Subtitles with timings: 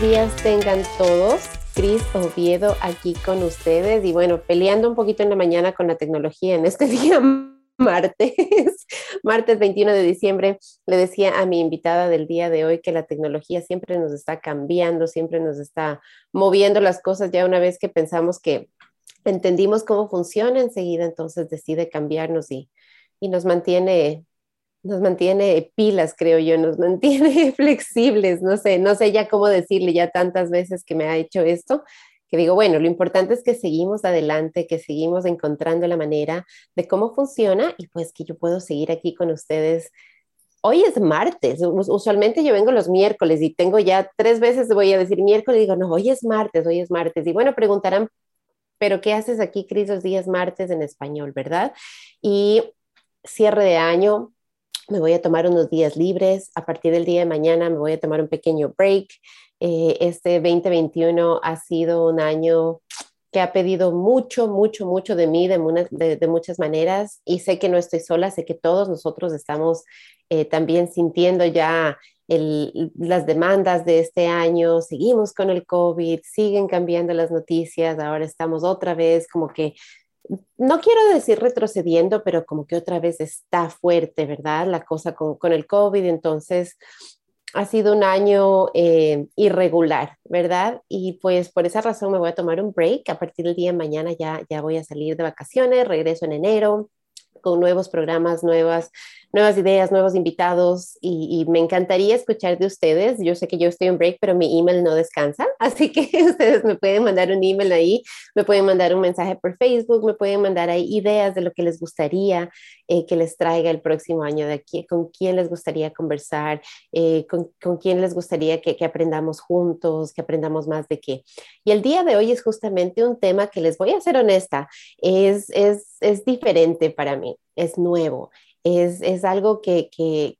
[0.00, 1.42] días tengan todos.
[1.74, 5.96] Cris Oviedo aquí con ustedes y bueno, peleando un poquito en la mañana con la
[5.96, 7.20] tecnología en este día
[7.76, 8.86] martes,
[9.22, 13.04] martes 21 de diciembre, le decía a mi invitada del día de hoy que la
[13.04, 16.00] tecnología siempre nos está cambiando, siempre nos está
[16.32, 18.68] moviendo las cosas ya una vez que pensamos que
[19.24, 22.70] entendimos cómo funciona enseguida, entonces decide cambiarnos y,
[23.20, 24.24] y nos mantiene
[24.82, 29.92] nos mantiene pilas, creo yo, nos mantiene flexibles, no sé, no sé ya cómo decirle
[29.92, 31.82] ya tantas veces que me ha hecho esto,
[32.28, 36.86] que digo, bueno, lo importante es que seguimos adelante, que seguimos encontrando la manera de
[36.86, 39.90] cómo funciona y pues que yo puedo seguir aquí con ustedes.
[40.62, 44.98] Hoy es martes, usualmente yo vengo los miércoles y tengo ya tres veces, voy a
[44.98, 47.26] decir miércoles, y digo, no, hoy es martes, hoy es martes.
[47.26, 48.08] Y bueno, preguntarán,
[48.78, 51.72] pero ¿qué haces aquí, Cris, los días martes en español, verdad?
[52.22, 52.62] Y
[53.24, 54.32] cierre de año,
[54.90, 57.92] me voy a tomar unos días libres, a partir del día de mañana me voy
[57.92, 59.08] a tomar un pequeño break.
[59.60, 62.80] Eh, este 2021 ha sido un año
[63.32, 67.68] que ha pedido mucho, mucho, mucho de mí de, de, muchas maneras y sé que
[67.68, 69.84] no estoy sola, sé que todos nosotros estamos
[70.30, 76.66] eh, también sintiendo ya el, las demandas de este año, seguimos con el COVID, siguen
[76.66, 79.74] cambiando las noticias, ahora estamos otra vez como que
[80.58, 84.66] no quiero decir retrocediendo, pero como que otra vez está fuerte, ¿verdad?
[84.66, 86.78] La cosa con, el COVID, entonces
[87.54, 90.82] ha sido un año eh, irregular, ¿verdad?
[90.88, 93.08] Y pues por esa razón me voy a tomar un break.
[93.10, 96.32] A partir del día de mañana ya, ya voy a salir de vacaciones, regreso en
[96.32, 96.90] enero
[97.40, 98.90] con nuevos programas, nuevas
[99.32, 103.18] nuevas ideas, nuevos invitados y, me encantaría escuchar de ustedes.
[103.20, 106.64] Yo sé que yo estoy en break, pero mi email no descansa, así que ustedes
[106.64, 108.02] me pueden mandar un email ahí,
[108.34, 111.80] me pueden mandar un mensaje por Facebook, me pueden mandar ideas de lo que les
[111.80, 112.50] gustaría
[112.90, 116.60] eh, que les traiga el próximo año de aquí, con quién les gustaría conversar,
[116.92, 121.24] eh, con, con, quién les gustaría que, que aprendamos juntos, que aprendamos más de qué.
[121.64, 124.68] Y el día de hoy es justamente un tema que les voy a ser honesta,
[124.98, 128.30] es, es, es diferente para mí, es nuevo
[128.64, 130.36] es, algo que,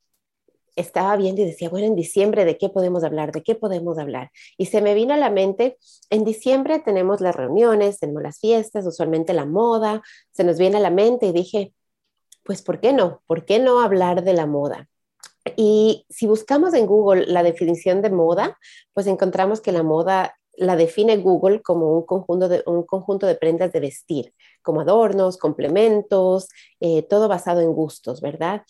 [0.77, 3.33] estaba viendo y decía, bueno, en diciembre, ¿de qué podemos hablar?
[3.33, 4.31] ¿De qué podemos hablar?
[4.57, 5.77] Y se me vino a la mente,
[6.09, 10.01] en diciembre tenemos las reuniones, tenemos las fiestas, usualmente la moda,
[10.33, 11.75] se nos viene a la mente y dije,
[12.51, 13.23] pues, ¿por qué no?
[13.29, 14.89] ¿Por qué no hablar de la moda?
[15.55, 18.59] Y si buscamos en Google la definición de moda,
[18.93, 23.37] pues encontramos que la moda la define Google como un conjunto de, un conjunto de
[23.37, 26.49] prendas de vestir, como adornos, complementos,
[26.81, 28.63] eh, todo basado en gustos, ¿verdad?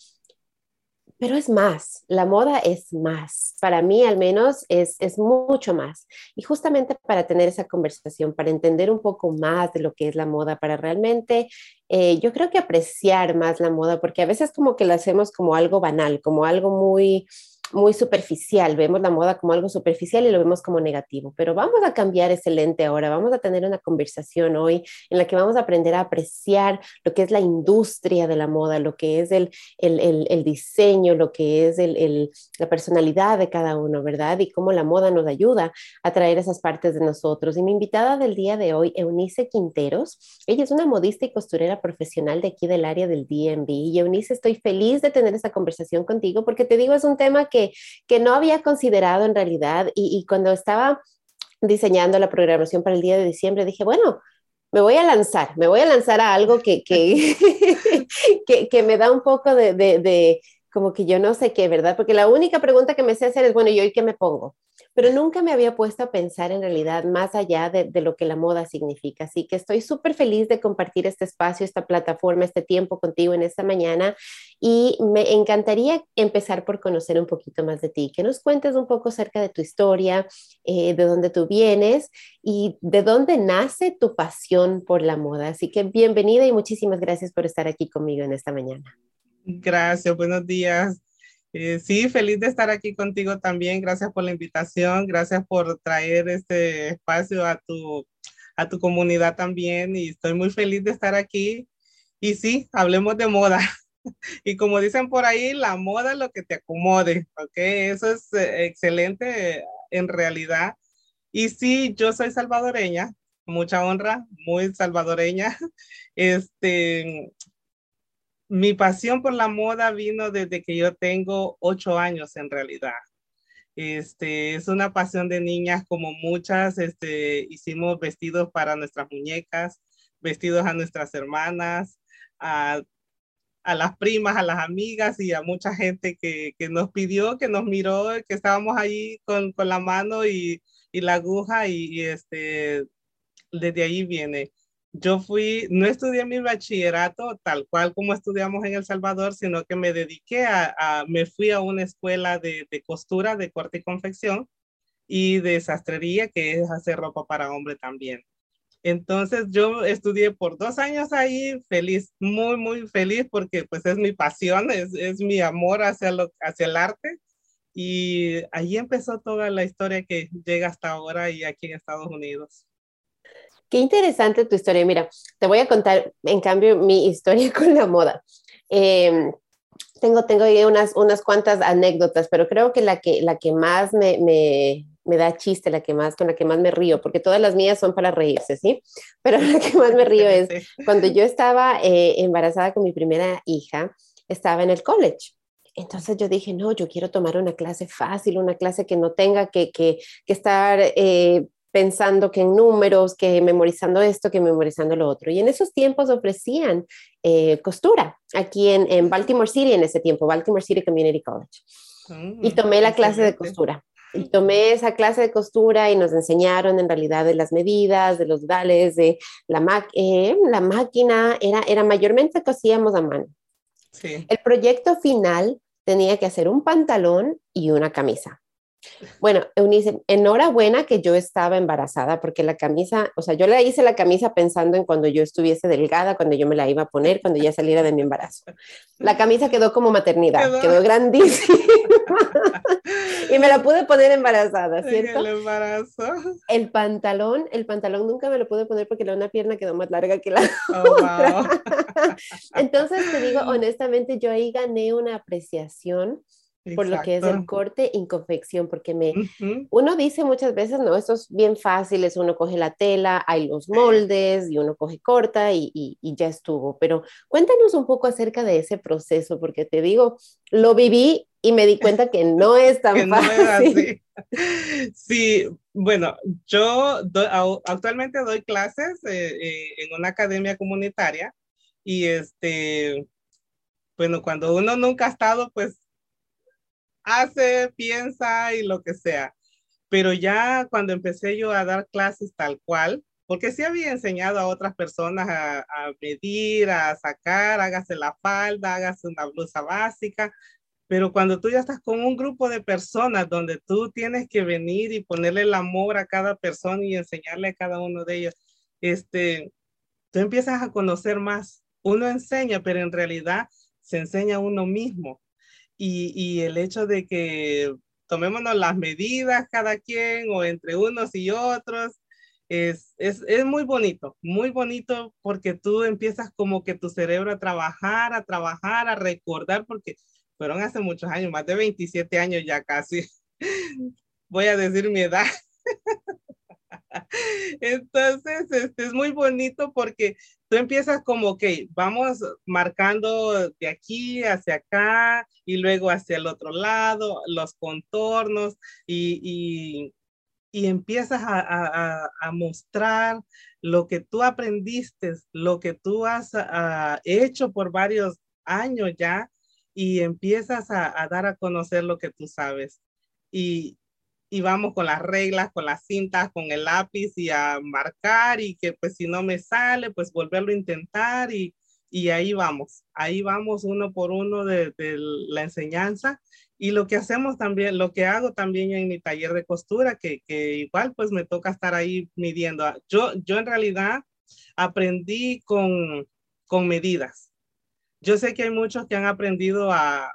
[1.21, 3.55] Pero es más, la moda es más.
[3.61, 6.07] Para mí al menos es, es mucho más.
[6.35, 10.15] Y justamente para tener esa conversación, para entender un poco más de lo que es
[10.15, 11.47] la moda, para realmente,
[11.89, 15.31] eh, yo creo que apreciar más la moda, porque a veces como que la hacemos
[15.31, 17.27] como algo banal, como algo muy
[17.73, 21.81] muy superficial, vemos la moda como algo superficial y lo vemos como negativo, pero vamos
[21.85, 25.55] a cambiar ese lente ahora, vamos a tener una conversación hoy en la que vamos
[25.55, 29.31] a aprender a apreciar lo que es la industria de la moda, lo que es
[29.31, 31.77] el, el, el, diseño, lo que es
[32.59, 34.39] la personalidad de cada uno, ¿verdad?
[34.39, 35.71] Y cómo la moda nos ayuda
[36.03, 37.57] a traer esas partes de nosotros.
[37.57, 41.81] Y mi invitada del día de hoy, Eunice Quinteros, ella es una modista y costurera
[41.81, 43.69] profesional de aquí del área del DMV.
[43.69, 47.45] Y Eunice, estoy feliz de tener esta conversación contigo porque te digo, es un tema
[47.45, 47.60] que
[48.07, 51.01] que, no había considerado en realidad y, cuando estaba
[51.61, 54.19] diseñando la programación para el día de diciembre dije, bueno,
[54.71, 56.83] me voy a lanzar, me voy a lanzar a algo que,
[58.47, 60.41] que, que, me da un poco de, de, de,
[60.71, 61.95] como que yo no sé qué, ¿verdad?
[61.97, 64.55] Porque la única pregunta que me sé hacer es, bueno, ¿y hoy qué me pongo?
[64.93, 68.35] Pero nunca me había puesto a pensar en realidad más allá de, lo que la
[68.35, 69.25] moda significa.
[69.25, 73.41] Así que estoy súper feliz de compartir este espacio, esta plataforma, este tiempo contigo en
[73.41, 74.15] esta mañana
[74.59, 78.87] y me encantaría empezar por conocer un poquito más de ti, que nos cuentes un
[78.87, 80.27] poco acerca de tu historia,
[80.65, 82.09] eh, de dónde tú vienes
[82.41, 85.49] y de dónde nace tu pasión por la moda.
[85.49, 88.97] Así que bienvenida y muchísimas gracias por estar aquí conmigo en esta mañana.
[89.45, 91.01] Gracias, buenos días.
[91.53, 93.81] Eh, sí, feliz de estar aquí contigo también.
[93.81, 95.05] Gracias por la invitación.
[95.07, 98.07] Gracias por traer este espacio a tu,
[98.55, 99.95] a tu comunidad también.
[99.95, 101.67] Y estoy muy feliz de estar aquí.
[102.19, 103.59] Y sí, hablemos de moda.
[104.43, 107.51] Y como dicen por ahí, la moda es lo que te acomode, ¿ok?
[107.55, 110.73] Eso es eh, excelente en realidad.
[111.31, 113.13] Y sí, yo soy salvadoreña,
[113.45, 115.57] mucha honra, muy salvadoreña.
[116.15, 117.31] Este,
[118.51, 122.93] mi pasión por la moda vino desde que yo tengo ocho años en realidad.
[123.75, 129.81] Este, es una pasión de niñas como muchas, este, hicimos vestidos para nuestras muñecas,
[130.19, 131.99] vestidos a nuestras hermanas,
[132.39, 132.81] a,
[133.63, 138.09] las primas, a las amigas y a mucha gente que, nos pidió, que nos miró,
[138.27, 140.61] que estábamos ahí con, con la mano y
[140.91, 142.85] y la aguja y, este,
[143.51, 144.51] desde ahí viene.
[144.93, 149.75] Yo fui, no estudié mi bachillerato tal cual como estudiamos en El Salvador, sino que
[149.75, 154.49] me dediqué a, me fui a una escuela de, de, costura, de corte y confección
[155.07, 158.23] y de sastrería, que es hacer ropa para hombre también.
[158.83, 164.11] Entonces yo estudié por dos años ahí, feliz, muy, muy feliz, porque pues es mi
[164.11, 167.19] pasión, es, es mi amor hacia, lo, hacia el arte.
[167.73, 172.65] Y ahí empezó toda la historia que llega hasta ahora y aquí en Estados Unidos.
[173.71, 174.85] Qué interesante tu historia.
[174.85, 175.09] Mira,
[175.39, 178.23] te voy a contar, en cambio, mi historia con la moda.
[178.69, 179.31] Eh,
[180.01, 184.17] tengo, tengo unas, unas cuantas anécdotas, pero creo que la que, la que más me,
[184.17, 187.39] me, me da chiste, la que más, con la que más me río, porque todas
[187.39, 188.83] las mías son para reírse, ¿sí?
[189.21, 190.49] Pero la que más me río es
[190.85, 193.95] cuando yo estaba eh, embarazada con mi primera hija,
[194.27, 195.33] estaba en el college.
[195.75, 199.47] Entonces yo dije, no, yo quiero tomar una clase fácil, una clase que no tenga
[199.47, 205.07] que, que, que estar eh, pensando que en números, que memorizando esto, que memorizando lo
[205.07, 205.31] otro.
[205.31, 206.85] Y en esos tiempos ofrecían
[207.23, 211.61] eh, costura aquí en, en, Baltimore City, en ese tiempo, Baltimore City Community College.
[212.41, 213.83] y mm, tomé la clase de costura.
[214.13, 218.25] Y tomé esa clase de costura y nos enseñaron en realidad de las medidas, de
[218.25, 219.17] los dales, de
[219.47, 223.27] la, eh, la máquina, era, era mayormente cosíamos a mano.
[223.93, 224.25] Sí.
[224.27, 228.41] El proyecto final tenía que hacer un pantalón y una camisa.
[229.19, 233.83] Bueno, Eunice, enhorabuena que yo estaba embarazada porque la camisa, o sea, yo le hice
[233.83, 237.21] la camisa pensando en cuando yo estuviese delgada, cuando yo me la iba a poner,
[237.21, 238.43] cuando ya saliera de mi embarazo.
[238.97, 241.57] La camisa quedó como maternidad, quedó, grandísima
[243.31, 245.19] y me la pude poner embarazada, ¿cierto?
[245.19, 246.03] El embarazo.
[246.47, 249.89] El pantalón, el pantalón nunca me lo pude poner porque la una pierna quedó más
[249.89, 251.43] larga que la oh, otra.
[252.55, 256.23] Entonces te digo, honestamente, yo ahí gané una apreciación
[256.75, 259.13] por lo que es el corte y confección, porque me,
[259.69, 263.47] uno dice muchas veces, no, esto es bien fácil, es uno coge la tela, hay
[263.47, 268.43] los moldes y uno coge corta y, y, ya estuvo, pero cuéntanos un poco acerca
[268.43, 270.17] de ese proceso, porque te digo,
[270.51, 274.01] lo viví y me di cuenta que no es tan fácil.
[274.93, 276.15] Sí, bueno,
[276.45, 277.01] yo
[277.65, 281.33] actualmente doy clases eh, eh, en una academia comunitaria
[281.83, 283.07] y este,
[283.97, 285.80] bueno, cuando uno nunca ha estado, pues
[287.03, 289.33] hace, piensa y lo que sea.
[289.89, 294.47] Pero ya cuando empecé yo a dar clases tal cual, porque sí había enseñado a
[294.47, 295.65] otras personas a,
[296.01, 300.33] medir, a sacar, hágase la falda, hágase una blusa básica,
[300.87, 304.91] pero cuando tú ya estás con un grupo de personas donde tú tienes que venir
[304.91, 308.35] y ponerle el amor a cada persona y enseñarle a cada uno de ellos,
[308.81, 309.53] este,
[310.11, 311.63] tú empiezas a conocer más.
[311.83, 313.47] Uno enseña, pero en realidad
[313.79, 315.21] se enseña a uno mismo
[315.83, 317.73] y, el hecho de que
[318.07, 321.99] tomémonos las medidas cada quien o entre unos y otros,
[322.49, 327.39] es, es, es, muy bonito, muy bonito porque tú empiezas como que tu cerebro a
[327.39, 329.95] trabajar, a trabajar, a recordar, porque
[330.37, 333.07] fueron hace muchos años, más de 27 años ya casi.
[334.29, 335.25] Voy a decir mi edad.
[337.61, 340.15] Entonces, este es muy bonito porque
[340.49, 346.51] tú empiezas como que vamos marcando de aquí hacia acá y luego hacia el otro
[346.51, 349.93] lado, los contornos y,
[350.53, 353.21] y, empiezas a, a, mostrar
[353.61, 359.31] lo que tú aprendiste, lo que tú has ah, hecho por varios años ya
[359.73, 362.81] y empiezas a, a dar a conocer lo que tú sabes.
[363.31, 363.77] Y,
[364.33, 368.55] y vamos con las reglas, con las cintas, con el lápiz y a marcar y
[368.55, 371.53] que pues si no me sale, pues volverlo a intentar y,
[371.89, 376.21] y ahí vamos, ahí vamos uno por uno de, de, la enseñanza
[376.57, 380.21] y lo que hacemos también, lo que hago también en mi taller de costura, que,
[380.25, 382.63] que igual pues me toca estar ahí midiendo.
[382.87, 384.03] Yo, yo en realidad
[384.55, 386.07] aprendí con,
[386.45, 387.33] con medidas.
[387.99, 390.09] Yo sé que hay muchos que han aprendido a,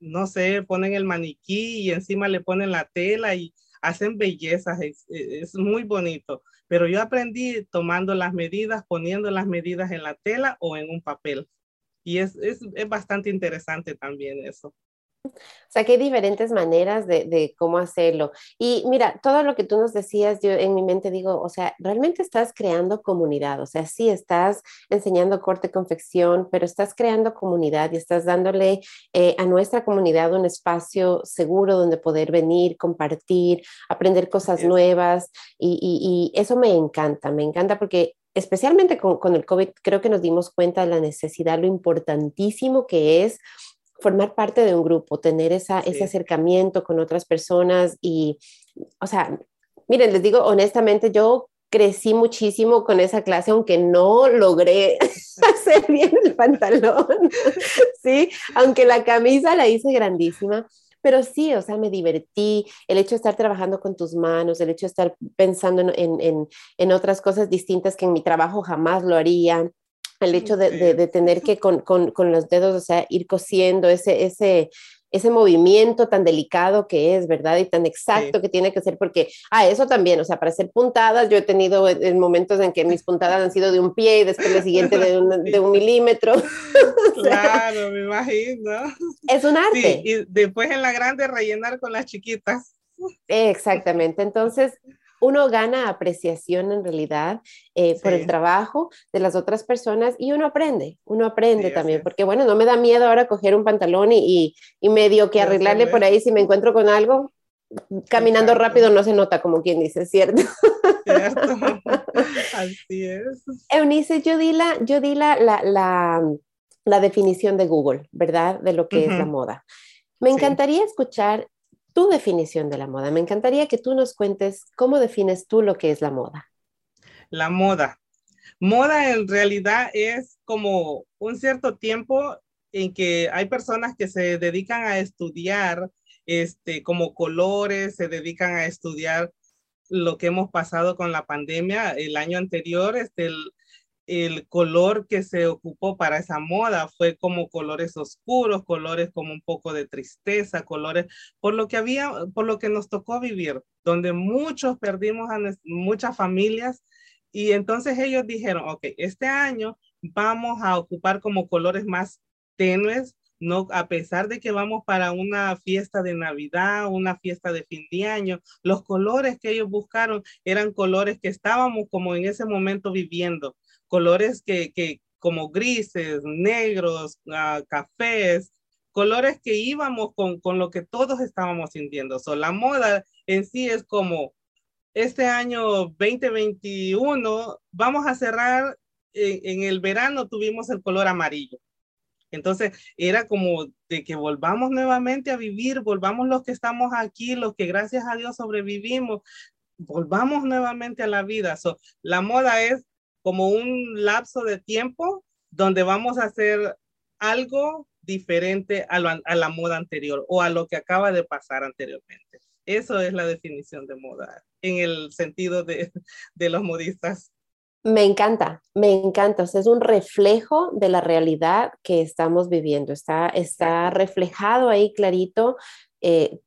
[0.00, 5.54] no sé, ponen el maniquí y encima le ponen la tela y hacen bellezas, es,
[5.54, 6.42] muy bonito.
[6.66, 11.00] Pero yo aprendí tomando las medidas, poniendo las medidas en la tela o en un
[11.00, 11.48] papel.
[12.04, 14.74] Y es, es, es bastante interesante también eso.
[15.34, 18.32] O sea, que hay diferentes maneras de, de, cómo hacerlo.
[18.58, 21.74] Y mira, todo lo que tú nos decías, yo en mi mente digo, o sea,
[21.78, 23.60] realmente estás creando comunidad.
[23.60, 28.80] O sea, sí estás enseñando corte confección, pero estás creando comunidad y estás dándole
[29.12, 35.30] eh, a nuestra comunidad un espacio seguro donde poder venir, compartir, aprender cosas nuevas.
[35.58, 40.00] Y, y, y eso me encanta, me encanta porque especialmente con, con el COVID, creo
[40.00, 43.40] que nos dimos cuenta de la necesidad, lo importantísimo que es
[44.00, 48.38] formar parte de un grupo, tener esa, ese acercamiento con otras personas y,
[49.00, 49.38] o sea,
[49.88, 56.12] Miren, les digo honestamente, yo crecí muchísimo con esa clase, aunque no logré hacer bien
[56.22, 57.06] el pantalón,
[58.02, 58.30] ¿sí?
[58.54, 60.68] Aunque la camisa la hice grandísima,
[61.00, 64.70] pero sí, o sea, me divertí, el hecho de estar trabajando con tus manos, el
[64.70, 69.02] hecho de estar pensando en, en, en otras cosas distintas que en mi trabajo jamás
[69.04, 69.72] lo harían,
[70.26, 73.26] el hecho de, de, de tener que con, con, con, los dedos, o sea, ir
[73.26, 74.70] cosiendo ese, ese,
[75.10, 77.58] ese movimiento tan delicado que es, ¿verdad?
[77.58, 80.70] Y tan exacto que tiene que ser, porque, ah, eso también, o sea, para hacer
[80.70, 84.20] puntadas, yo he tenido en momentos en que mis puntadas han sido de un pie
[84.20, 86.34] y después la siguiente de un, de un milímetro.
[87.22, 88.72] claro, me imagino.
[89.28, 90.02] Es un arte.
[90.04, 92.74] y después en la grande rellenar con las chiquitas.
[93.28, 94.78] Exactamente, entonces
[95.20, 97.40] uno gana apreciación en realidad
[97.74, 102.24] eh, por el trabajo de las otras personas y uno aprende, uno aprende también, porque
[102.24, 106.02] bueno, no me da miedo ahora coger un pantalón y, y, medio que arreglarle por
[106.04, 107.32] ahí si me encuentro con algo.
[108.08, 110.42] Caminando rápido no se nota, como quien dice, ¿cierto?
[111.04, 111.40] Cierto.
[112.54, 113.44] Así es.
[113.68, 116.22] Eunice, yo di, la, yo di la, la, la,
[116.84, 118.58] la definición de Google, ¿verdad?
[118.60, 119.64] De lo que es la moda.
[120.20, 121.48] Me encantaría escuchar
[121.98, 123.10] tu definición de la moda.
[123.10, 126.48] Me encantaría que tú nos cuentes cómo defines tú lo que es la moda.
[127.28, 127.98] La moda.
[128.60, 132.38] Moda en realidad es como un cierto tiempo
[132.70, 135.90] en que hay personas que se dedican a estudiar
[136.24, 139.32] este, como colores, se dedican a estudiar
[139.88, 143.52] lo que hemos pasado con la pandemia el año anterior, este, el,
[144.08, 149.42] el color que se ocupó para esa moda fue como colores oscuros, colores como un
[149.42, 151.06] poco de tristeza, colores
[151.40, 156.16] por lo que había, por lo que nos tocó vivir, donde muchos perdimos a muchas
[156.16, 156.82] familias
[157.32, 162.20] y entonces ellos dijeron, ok, este año vamos a ocupar como colores más
[162.56, 167.62] tenues, no, a pesar de que vamos para una fiesta de Navidad, una fiesta de
[167.62, 172.46] fin de año, los colores que ellos buscaron eran colores que estábamos como en ese
[172.46, 173.54] momento viviendo
[173.88, 178.52] colores que, que como grises, negros, uh, cafés,
[178.92, 182.18] colores que íbamos con, con, lo que todos estábamos sintiendo.
[182.18, 184.32] So, la moda en sí es como
[184.94, 185.62] este año
[185.98, 188.76] 2021, vamos a cerrar,
[189.12, 191.58] en, en el verano tuvimos el color amarillo.
[192.30, 197.54] Entonces era como de que volvamos nuevamente a vivir, volvamos los que estamos aquí, los
[197.54, 199.22] que gracias a Dios sobrevivimos,
[199.78, 201.56] volvamos nuevamente a la vida.
[201.56, 202.84] So, la moda es
[203.28, 206.78] como un lapso de tiempo donde vamos a hacer
[207.18, 212.40] algo diferente a, la moda anterior o a lo que acaba de pasar anteriormente.
[212.64, 215.92] Eso es la definición de moda en el sentido de,
[216.36, 217.30] los modistas.
[217.84, 219.42] Me encanta, me encanta.
[219.42, 222.94] O sea, es un reflejo de la realidad que estamos viviendo.
[222.94, 225.58] Está, está reflejado ahí clarito
[226.00, 226.38] eh,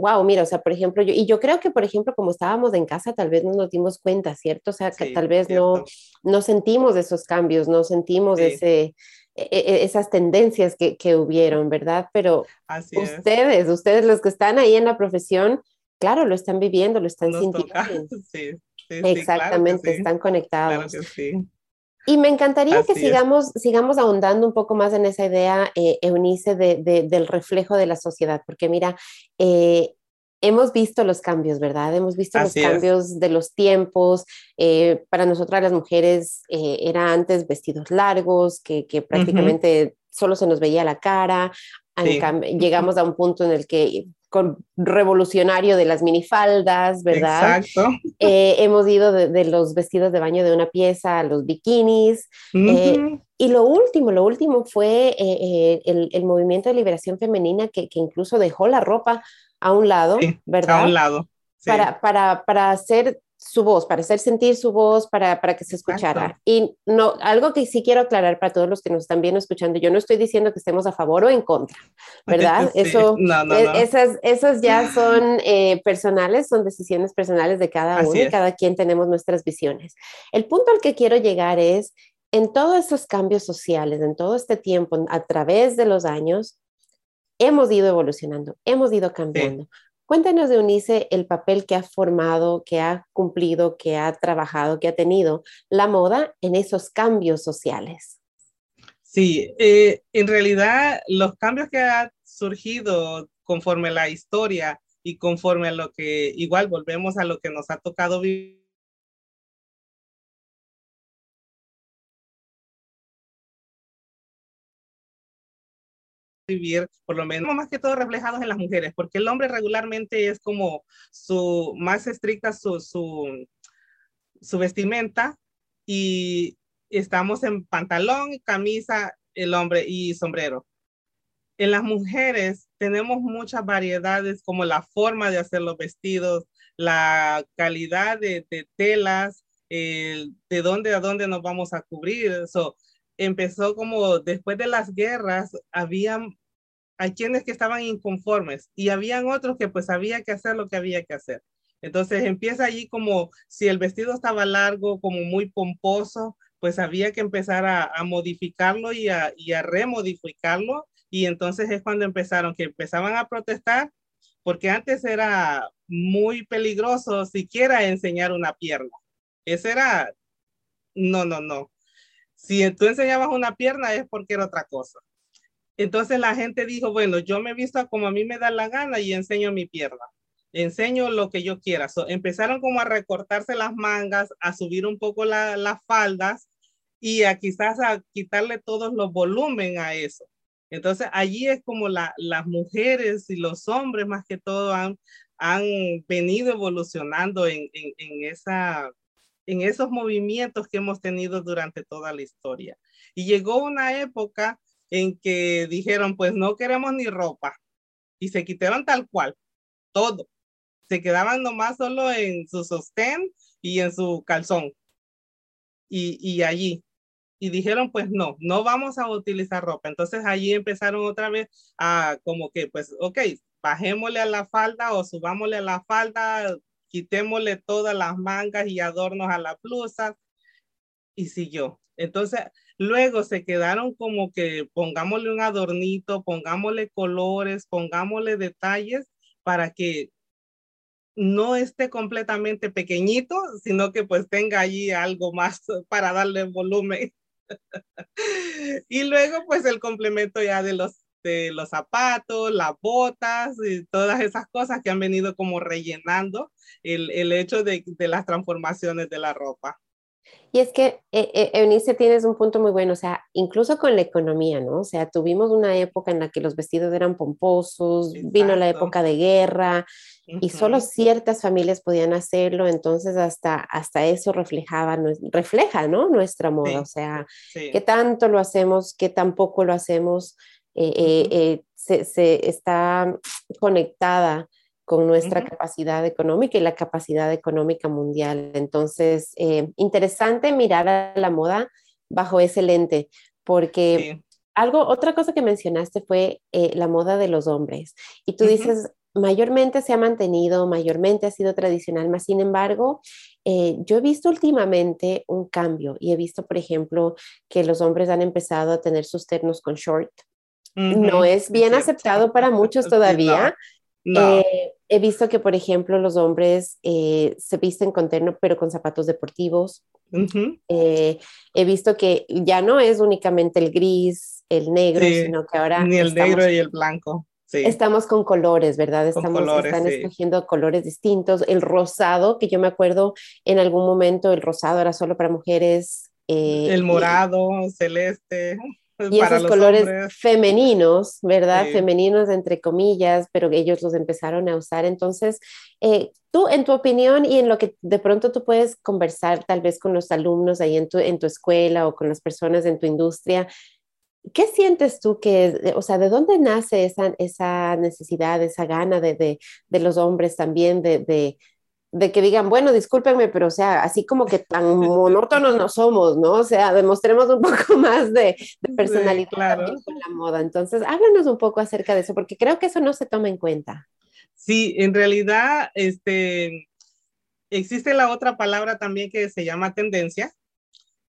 [0.00, 2.74] wow, mira, o sea, por ejemplo, yo, y yo creo que, por ejemplo, como estábamos
[2.74, 4.70] en casa, tal vez no nos dimos cuenta, ¿cierto?
[4.70, 5.84] O sea, que tal vez no,
[6.22, 8.94] no sentimos esos cambios, no sentimos ese,
[9.34, 12.08] e, e, esas tendencias que, que, hubieron, ¿verdad?
[12.12, 12.46] Pero
[12.92, 15.60] ustedes, ustedes los que están ahí en la profesión,
[16.00, 17.68] claro, lo están viviendo, lo están sintiendo.
[18.88, 20.90] Sí, Exactamente, están conectados.
[20.90, 21.32] Claro que sí.
[22.06, 26.56] Y me encantaría que sigamos, sigamos ahondando un poco más en esa idea, eh, Eunice,
[26.56, 28.96] de, de, del reflejo de la sociedad, porque mira,
[29.38, 29.94] eh,
[30.40, 31.94] hemos visto los cambios, ¿verdad?
[31.94, 34.24] Hemos visto los cambios de los tiempos.
[34.56, 40.46] Eh, para nosotras las mujeres eh, era antes vestidos largos, que, que prácticamente solo se
[40.46, 41.52] nos veía la cara.
[42.04, 47.58] Llegamos a un punto en el que con revolucionario de las minifaldas, ¿verdad?
[47.58, 47.90] Exacto.
[48.22, 52.28] Eh, hemos ido de, los vestidos de baño de una pieza a los bikinis.
[52.52, 57.88] Eh, y lo último, lo último fue eh, el, el, movimiento de liberación femenina que,
[57.88, 59.24] que, incluso dejó la ropa
[59.58, 60.82] a un lado, ¿verdad?
[60.82, 61.28] A un lado.
[61.64, 65.74] Para, para, para hacer su voz, para hacer sentir su voz, para, para que se
[65.74, 66.38] escuchara.
[66.44, 69.78] Y no, algo que sí quiero aclarar para todos los que nos están viendo escuchando,
[69.78, 71.78] yo no estoy diciendo que estemos a favor o en contra,
[72.26, 72.70] ¿verdad?
[72.74, 78.28] Eso, e, Esas, esas ya son eh, personales, son decisiones personales de cada uno y
[78.28, 79.94] cada quien tenemos nuestras visiones.
[80.32, 81.94] El punto al que quiero llegar es,
[82.32, 86.60] en todos esos cambios sociales, en todo este tiempo, a través de los años,
[87.38, 89.66] hemos ido evolucionando, hemos ido cambiando.
[90.10, 94.88] Cuéntanos de Unice el papel que ha formado, que ha cumplido, que ha trabajado, que
[94.88, 98.20] ha tenido la moda en esos cambios sociales.
[99.02, 105.72] Sí, eh, en realidad los cambios que han surgido conforme la historia y conforme a
[105.72, 108.59] lo que igual volvemos a lo que nos ha tocado vivir
[116.50, 120.28] vivir, por lo menos más que todo reflejados en las mujeres, porque el hombre regularmente
[120.28, 123.46] es como su más estricta su, su,
[124.40, 125.36] su vestimenta
[125.86, 126.58] y
[126.90, 130.66] estamos en pantalón, camisa, el hombre y sombrero.
[131.58, 136.44] En las mujeres tenemos muchas variedades como la forma de hacer los vestidos,
[136.76, 142.32] la calidad de, telas, de dónde a dónde nos vamos a cubrir.
[142.32, 142.76] Eso
[143.18, 146.18] empezó como después de las guerras, había
[147.00, 150.76] hay quienes que estaban inconformes y habían otros que pues había que hacer lo que
[150.76, 151.42] había que hacer.
[151.80, 157.22] Entonces empieza allí como si el vestido estaba largo, como muy pomposo, pues había que
[157.22, 160.86] empezar a, modificarlo y a, y remodificarlo.
[161.08, 163.90] Y entonces es cuando empezaron, que empezaban a protestar,
[164.42, 168.94] porque antes era muy peligroso siquiera enseñar una pierna.
[169.46, 170.12] Ese era,
[170.94, 171.72] no, no, no.
[172.36, 174.98] Si tú enseñabas una pierna es porque era otra cosa.
[175.82, 179.00] Entonces la gente dijo, bueno, yo me visto como a mí me da la gana
[179.00, 180.04] y enseño mi pierna
[180.52, 181.88] enseño lo que yo quiera.
[182.08, 186.48] empezaron como a recortarse las mangas, a subir un poco las faldas
[187.00, 190.24] y a quizás a quitarle todos los volumen a eso.
[190.70, 194.98] Entonces allí es como las mujeres y los hombres más que todo han,
[195.38, 195.64] han
[196.06, 198.90] venido evolucionando en, en, esa,
[199.46, 202.76] en esos movimientos que hemos tenido durante toda la historia.
[203.14, 204.60] Y llegó una época
[204.90, 207.54] en que dijeron, pues no queremos ni ropa.
[208.18, 209.34] Y se quitaron tal cual,
[209.92, 210.28] todo
[210.90, 213.32] se quedaban nomás solo en su sostén
[213.62, 214.72] y en su calzón.
[215.88, 216.84] Y, y allí.
[217.38, 219.88] Y dijeron, pues no, no vamos a utilizar ropa.
[219.88, 223.18] Entonces allí empezaron otra vez a como que, pues, ok,
[223.62, 226.56] bajémosle a la falda o subámosle a la falda,
[226.88, 230.16] quitémosle todas las mangas y adornos a la blusa.
[231.14, 231.80] Y siguió.
[231.96, 232.40] Entonces,
[232.80, 239.06] luego se quedaron como que pongámosle un adornito, pongámosle colores, pongámosle detalles
[239.42, 240.10] para que
[241.14, 247.12] no esté completamente pequeñito, sino que pues tenga allí algo más para darle volumen.
[248.88, 254.22] y luego pues el complemento ya de los, de los zapatos, las botas y todas
[254.22, 256.50] esas cosas que han venido como rellenando
[256.82, 259.78] el, el hecho de, de las transformaciones de la ropa.
[260.52, 263.94] Y es que, eh, eh, Eunice, tienes un punto muy bueno, o sea, incluso con
[263.94, 264.80] la economía, ¿no?
[264.80, 269.02] O sea, tuvimos una época en la que los vestidos eran pomposos, vino la época
[269.02, 269.86] de guerra
[270.26, 274.98] y solo ciertas familias podían hacerlo, entonces hasta, hasta eso reflejaba,
[275.30, 276.08] refleja, ¿no?
[276.08, 280.36] Nuestra moda, o sea, qué tanto lo hacemos, qué tampoco lo hacemos,
[280.74, 283.18] eh, se, se, está
[283.58, 284.48] conectada
[284.90, 288.50] con nuestra capacidad económica y la capacidad económica mundial.
[288.54, 291.68] Entonces, eh, interesante mirar a la moda
[292.08, 293.08] bajo ese lente,
[293.44, 294.20] porque
[294.56, 297.94] algo, otra cosa que mencionaste fue eh, la moda de los hombres.
[298.26, 303.00] Y tú dices, mayormente se ha mantenido, mayormente ha sido tradicional, más sin embargo,
[303.44, 307.14] eh, yo he visto últimamente un cambio y he visto, por ejemplo,
[307.48, 310.10] que los hombres han empezado a tener sus ternos con short.
[310.74, 313.54] No es bien aceptado para muchos todavía.
[314.04, 318.70] Eh, he visto que, por ejemplo, los hombres eh, se visten con terno, pero con
[318.70, 319.84] zapatos deportivos.
[320.68, 321.18] Eh,
[321.54, 325.84] he visto que ya no es únicamente el gris, el negro, sino que ahora...
[325.84, 327.26] Ni el negro y el blanco.
[327.52, 329.06] Estamos con colores, ¿verdad?
[329.06, 331.44] Estamos, están escogiendo colores distintos.
[331.46, 336.10] El rosado, que yo me acuerdo en algún momento, el rosado era solo para mujeres.
[336.26, 338.58] el morado, celeste.
[339.10, 341.66] Y esos colores femeninos, ¿verdad?
[341.72, 344.84] Femeninos entre comillas, pero ellos los empezaron a usar.
[344.84, 345.40] Entonces,
[345.80, 349.60] eh, tú, en tu opinión y en lo que de pronto tú puedes conversar tal
[349.60, 352.78] vez con los alumnos ahí en tu, en tu escuela o con las personas en
[352.78, 353.48] tu industria,
[354.34, 359.14] ¿qué sientes tú que, o sea, de dónde nace esa, esa necesidad, esa gana de,
[359.14, 361.38] de, de los hombres también de,
[361.92, 365.68] de de que digan, bueno, discúlpenme, pero o sea, así como que tan monótonos no
[365.68, 366.32] somos, ¿no?
[366.32, 368.36] O sea, demostremos un poco más de,
[368.76, 369.28] personalidad
[369.84, 370.40] con la moda.
[370.40, 373.36] Entonces, háblanos un poco acerca de eso, porque creo que eso no se toma en
[373.36, 373.88] cuenta.
[374.34, 376.68] Sí, en realidad, este,
[377.50, 380.32] existe la otra palabra también que se llama tendencia,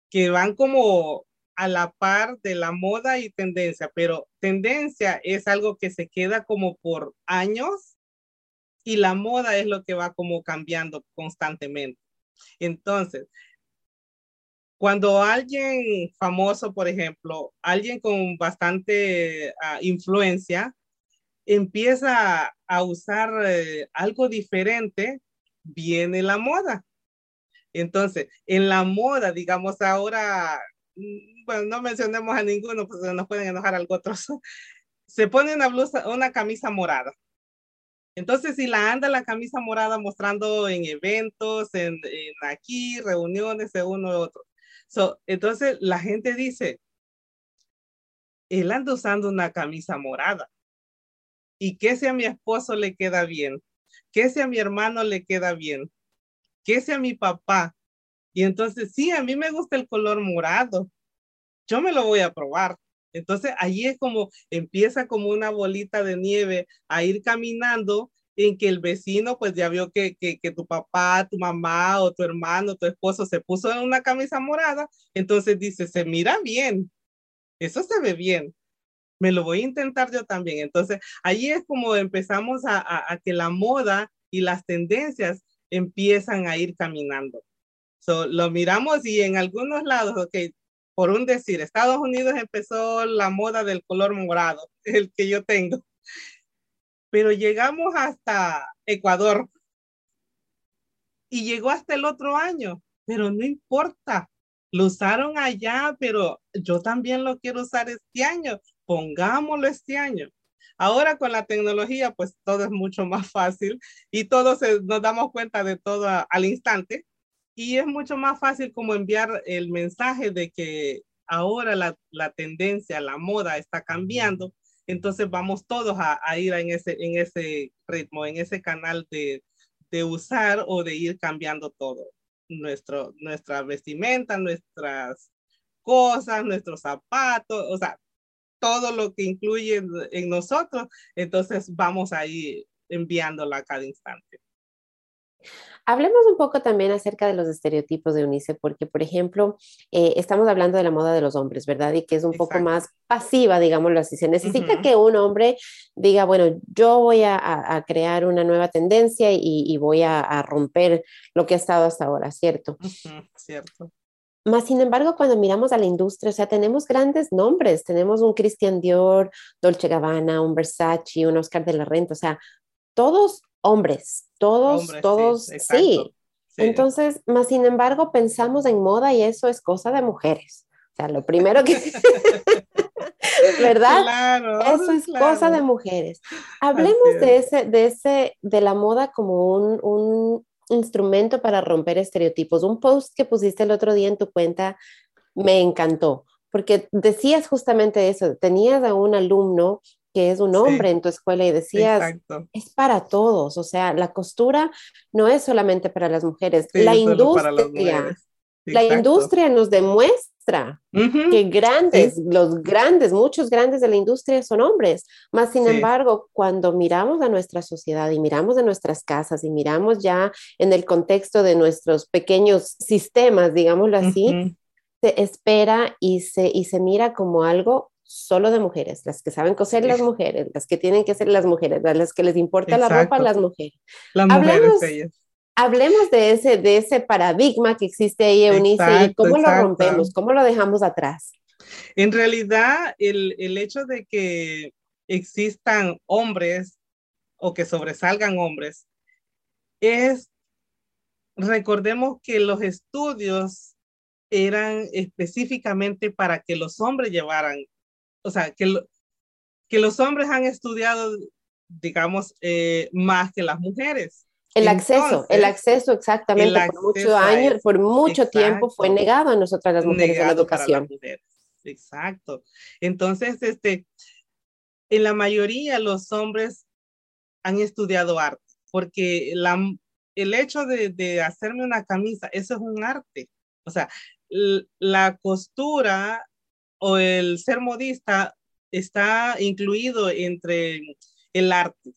[0.10, 5.78] que van como a la par de la moda y tendencia, pero tendencia es algo
[5.78, 7.91] que se queda como por años
[8.84, 12.00] y la moda es lo que va como cambiando constantemente.
[12.60, 13.28] Entonces,
[14.78, 20.76] cuando alguien famoso, por ejemplo, alguien con bastante ah, influencia,
[21.46, 25.22] empieza a usar eh, algo diferente,
[25.64, 26.84] viene la moda.
[27.74, 30.60] Entonces, en la moda, digamos ahora,
[30.96, 34.26] mm, bueno, no mencionemos a ninguno, pues nos pueden enojar algo otros.
[35.06, 37.14] se pone una blusa, una camisa morada.
[38.16, 42.00] Entonces, si la anda la camisa morada mostrando en eventos, en,
[42.42, 44.44] aquí, reuniones de uno u otro.
[45.26, 46.80] entonces, la gente dice,
[48.50, 50.50] él anda usando una camisa morada.
[51.58, 53.62] ¿Y qué si a mi esposo le queda bien?
[54.12, 55.92] ¿Qué si a mi hermano le queda bien?
[56.64, 57.76] ¿Qué si a mi papá?
[58.34, 60.90] Y entonces, sí, a mí me gusta el color morado.
[61.68, 62.78] Yo me lo voy a probar.
[63.14, 68.70] Entonces, ahí es como empieza como una bolita de nieve a ir caminando en que
[68.70, 72.86] el vecino pues ya vio que, que, tu papá, tu mamá o tu hermano, tu
[72.86, 76.92] esposo se puso en una camisa morada, entonces dice, se mira bien,
[77.60, 78.56] eso se ve bien,
[79.20, 80.60] me lo voy a intentar yo también.
[80.60, 86.58] Entonces, ahí es como empezamos a, a, que la moda y las tendencias empiezan a
[86.58, 87.44] ir caminando.
[88.00, 90.36] So, lo miramos y en algunos lados, ok,
[90.96, 95.84] por un decir, Estados Unidos empezó la moda del color morado, el que yo tengo,
[97.10, 99.50] pero llegamos hasta Ecuador
[101.30, 104.30] y llegó hasta el otro año, pero no importa,
[104.72, 110.30] lo usaron allá, pero yo también lo quiero usar este año, pongámoslo este año.
[110.78, 115.64] Ahora con la tecnología, pues todo es mucho más fácil y todos nos damos cuenta
[115.64, 117.06] de todo al instante
[117.56, 123.00] y es mucho más fácil como enviar el mensaje de que ahora la, la tendencia,
[123.02, 124.54] la moda está cambiando,
[124.88, 129.44] entonces vamos todos a, a, ir en ese, en ese ritmo, en ese canal de,
[129.92, 132.06] de usar o de ir cambiando todo
[132.50, 135.32] nuestro, nuestra vestimenta, nuestras
[135.82, 137.98] cosas, nuestros zapatos, o sea,
[138.60, 144.41] todo lo que incluye en nosotros, entonces vamos a ir enviándola a cada instante.
[145.86, 149.58] Hablemos un poco también acerca de los estereotipos de Unice, porque, por ejemplo,
[149.92, 151.94] eh, estamos hablando de la moda de los hombres, ¿verdad?
[151.94, 154.16] Y que es un poco más pasiva, digámoslo así.
[154.16, 155.58] Se necesita que un hombre
[155.96, 161.56] diga, bueno, yo voy a, crear una nueva tendencia y, voy a, romper lo que
[161.56, 162.78] ha estado hasta ahora, ¿cierto?
[163.36, 163.92] Cierto.
[164.46, 168.34] Más sin embargo, cuando miramos a la industria, o sea, tenemos grandes nombres, tenemos un
[168.34, 169.30] Christian Dior,
[169.62, 172.40] Dolce Gabbana, un Versace, un Oscar de la Renta, o sea,
[172.96, 176.14] todos hombres, todos, todos, sí,
[176.58, 180.68] Entonces, más sin embargo, pensamos en moda y eso es cosa de mujeres.
[180.94, 181.76] O sea, lo primero que...
[183.62, 184.04] ¿Verdad?
[184.04, 186.22] Claro, eso es cosa de mujeres.
[186.60, 192.64] Hablemos de ese, de ese, de la moda como un, un instrumento para romper estereotipos.
[192.64, 194.78] Un post que pusiste el otro día en tu cuenta
[195.36, 199.82] me encantó, porque decías justamente eso, tenías a un alumno
[200.14, 202.16] que es un hombre en tu escuela y decías,
[202.54, 204.72] es para todos, o sea, la costura
[205.12, 208.16] no es solamente para las mujeres, la industria,
[208.66, 210.82] la industria nos demuestra
[211.32, 216.74] que grandes, los grandes, muchos grandes de la industria son hombres, más sin embargo, cuando
[216.74, 221.44] miramos a nuestra sociedad y miramos a nuestras casas y miramos ya en el contexto
[221.44, 224.56] de nuestros pequeños sistemas, digámoslo así,
[225.02, 229.56] se espera y se, y se mira como algo solo de mujeres, las que saben
[229.56, 232.90] coser las mujeres, las que tienen que ser las mujeres, las que les importa la
[232.90, 233.80] ropa las mujeres.
[234.14, 235.12] Las hablemos, ellas.
[235.56, 240.34] Hablemos de ese, de ese paradigma que existe ahí, Eunice, y cómo lo rompemos, cómo
[240.34, 241.32] lo dejamos atrás.
[241.96, 244.74] En realidad, el, el hecho de que
[245.08, 246.78] existan hombres
[247.38, 248.88] o que sobresalgan hombres
[249.80, 250.30] es,
[251.38, 253.76] recordemos que los estudios
[254.30, 257.58] eran específicamente para que los hombres llevaran
[258.24, 258.74] o sea, que,
[259.68, 261.18] que los hombres han estudiado,
[261.68, 264.28] digamos, eh, más que las mujeres.
[264.54, 269.74] El acceso, el acceso exactamente, por muchos años, por mucho tiempo fue negado a nosotras
[269.76, 270.90] las mujeres en la educación.
[271.64, 272.44] Exacto.
[272.82, 273.86] Entonces, este,
[274.90, 276.66] en la mayoría los hombres
[277.44, 279.58] han estudiado arte, porque la,
[280.16, 283.30] el hecho de, de hacerme una camisa, eso es un arte.
[283.64, 283.90] O sea,
[284.80, 286.26] la costura
[286.84, 288.36] o el ser modista
[288.72, 290.82] está incluido entre
[291.32, 291.94] el arte.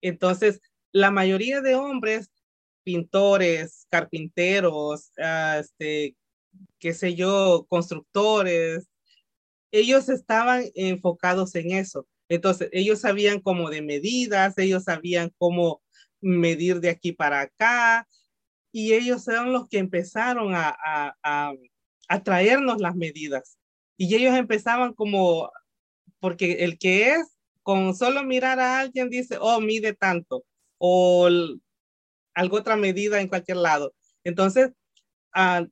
[0.00, 0.60] Entonces,
[0.90, 2.30] la mayoría de hombres,
[2.82, 6.16] pintores, carpinteros, ah, este,
[6.78, 8.88] qué sé yo, constructores,
[9.70, 12.08] ellos estaban enfocados en eso.
[12.30, 15.82] Entonces, ellos sabían cómo de medidas, ellos sabían cómo
[16.22, 18.08] medir de aquí para acá,
[18.72, 20.74] y ellos eran los que empezaron a,
[21.22, 21.52] a,
[22.08, 23.59] a traernos las medidas.
[24.02, 25.52] Y ellos empezaban como,
[26.20, 30.42] porque el que es, con solo mirar a alguien dice, oh, mide tanto,
[30.78, 31.28] o
[32.34, 33.92] algo otra medida en cualquier lado.
[34.24, 34.70] Entonces,
[35.34, 35.66] ah,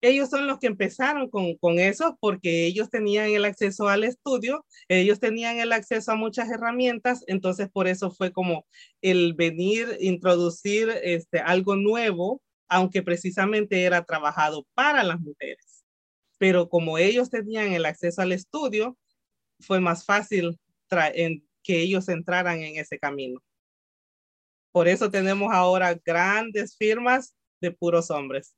[0.00, 4.64] ellos son los que empezaron con, con eso porque ellos tenían el acceso al estudio,
[4.88, 8.66] ellos tenían el acceso a muchas herramientas, entonces por eso fue como
[9.02, 15.73] el venir, introducir este, algo nuevo, aunque precisamente era trabajado para las mujeres.
[16.38, 18.96] Pero como ellos tenían el acceso al estudio,
[19.60, 20.58] fue más fácil
[20.90, 23.40] en, que ellos entraran en ese camino.
[24.72, 28.54] Por eso tenemos ahora grandes firmas de puros hombres.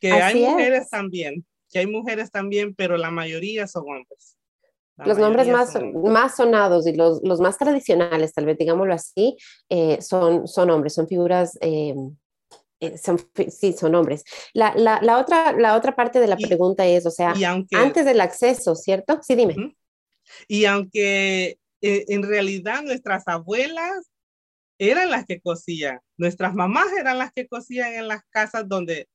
[0.00, 4.36] Que hay mujeres también, que hay mujeres también, pero la mayoría son hombres.
[4.96, 9.36] los nombres más, más sonados y los, los, más tradicionales, tal vez digámoslo así,
[9.68, 11.94] eh, son, son hombres, son figuras, eh,
[12.80, 13.18] eh, son,
[13.50, 14.24] sí, son hombres.
[14.52, 17.34] La, la, la, otra, la otra parte de la pregunta es, o sea,
[17.72, 19.20] antes del acceso, ¿cierto?
[19.22, 19.76] Sí, dime.
[20.46, 24.10] Y aunque en realidad nuestras abuelas
[24.78, 29.08] eran las que cosían, nuestras mamás eran las que cosían en las casas donde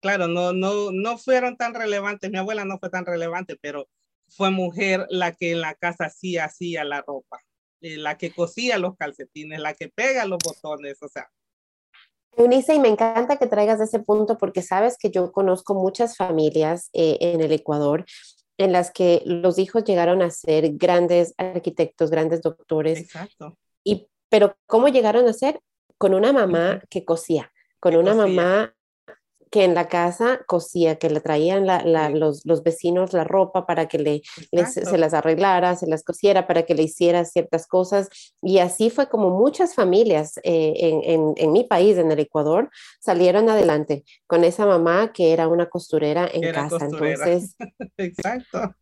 [0.00, 2.30] claro, no, no, no fueron tan relevantes.
[2.30, 3.88] Mi abuela no fue tan relevante, pero
[4.28, 7.38] fue mujer la que en la casa sí hacía la ropa,
[7.80, 11.28] eh, la que cosía los calcetines, la que pega los botones, o sea.
[12.36, 16.90] Eunice, y me encanta que traigas ese punto porque sabes que yo conozco muchas familias
[16.92, 18.04] eh, en el Ecuador
[18.60, 23.00] en las que los hijos llegaron a ser grandes arquitectos, grandes doctores.
[23.00, 23.56] Exacto.
[23.82, 25.60] Y, pero ¿cómo llegaron a ser?
[25.96, 28.74] Con una mamá que cosía, con una mamá
[29.50, 31.66] que en la casa cosía, que le traían
[32.18, 34.22] los, los, vecinos la ropa para que le,
[34.66, 38.08] se las arreglara, se las cosiera, para que le hiciera ciertas cosas.
[38.42, 42.70] Y así fue como muchas familias eh, en, en, en, mi país, en el Ecuador,
[43.00, 46.84] salieron adelante con esa mamá que era una costurera en casa.
[46.84, 47.56] Entonces,
[47.96, 48.74] exacto.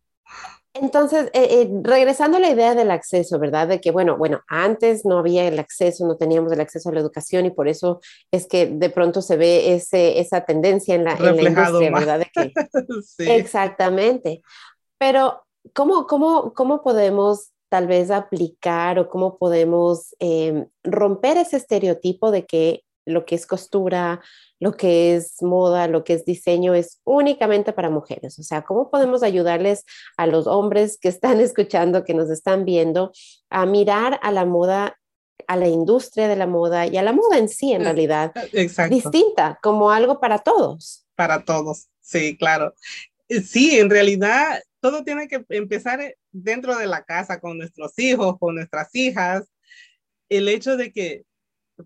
[0.81, 3.67] Entonces, eh, eh, regresando a la idea del acceso, ¿verdad?
[3.67, 6.99] De que, bueno, bueno, antes no había el acceso, no teníamos el acceso a la
[6.99, 7.99] educación y por eso
[8.31, 12.21] es que de pronto se ve ese, esa tendencia en la, en la industria, ¿verdad?
[13.17, 14.41] Exactamente.
[14.97, 22.31] Pero, ¿cómo, cómo, ¿cómo podemos tal vez aplicar o cómo podemos em, romper ese estereotipo
[22.31, 24.21] de que lo que es costura,
[24.59, 28.37] lo que es moda, lo que es diseño es únicamente para mujeres.
[28.39, 29.85] O sea, ¿cómo podemos ayudarles
[30.17, 33.11] a los hombres que están escuchando, que nos están viendo,
[33.49, 34.97] a mirar a la moda,
[35.47, 38.33] a la industria de la moda y a la moda en sí, en realidad,
[38.89, 41.05] distinta, como algo para todos?
[41.15, 42.73] Para todos, sí, claro.
[43.29, 47.97] Eh, sí, en realidad todo tiene que empezar eh, dentro de la casa, con nuestros
[47.97, 49.47] hijos, con nuestras hijas.
[50.29, 51.23] El hecho de que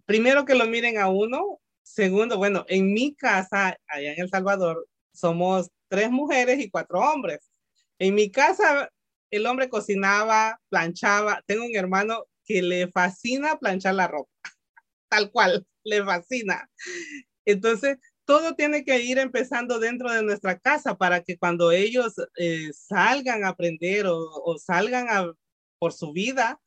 [0.05, 4.87] primero que lo miren a uno, segundo, bueno, en mi casa, allá en El Salvador,
[5.13, 7.51] somos tres mujeres y cuatro hombres.
[7.99, 8.89] En mi casa,
[9.31, 11.43] el hombre cocinaba, planchaba.
[11.45, 14.31] Tengo un hermano que le fascina planchar la ropa,
[15.09, 16.69] tal cual, le fascina.
[17.45, 22.71] Entonces, todo tiene que ir empezando dentro de nuestra casa para que cuando ellos eh,
[22.73, 25.33] salgan a aprender o, salgan
[25.77, 26.61] por su vida,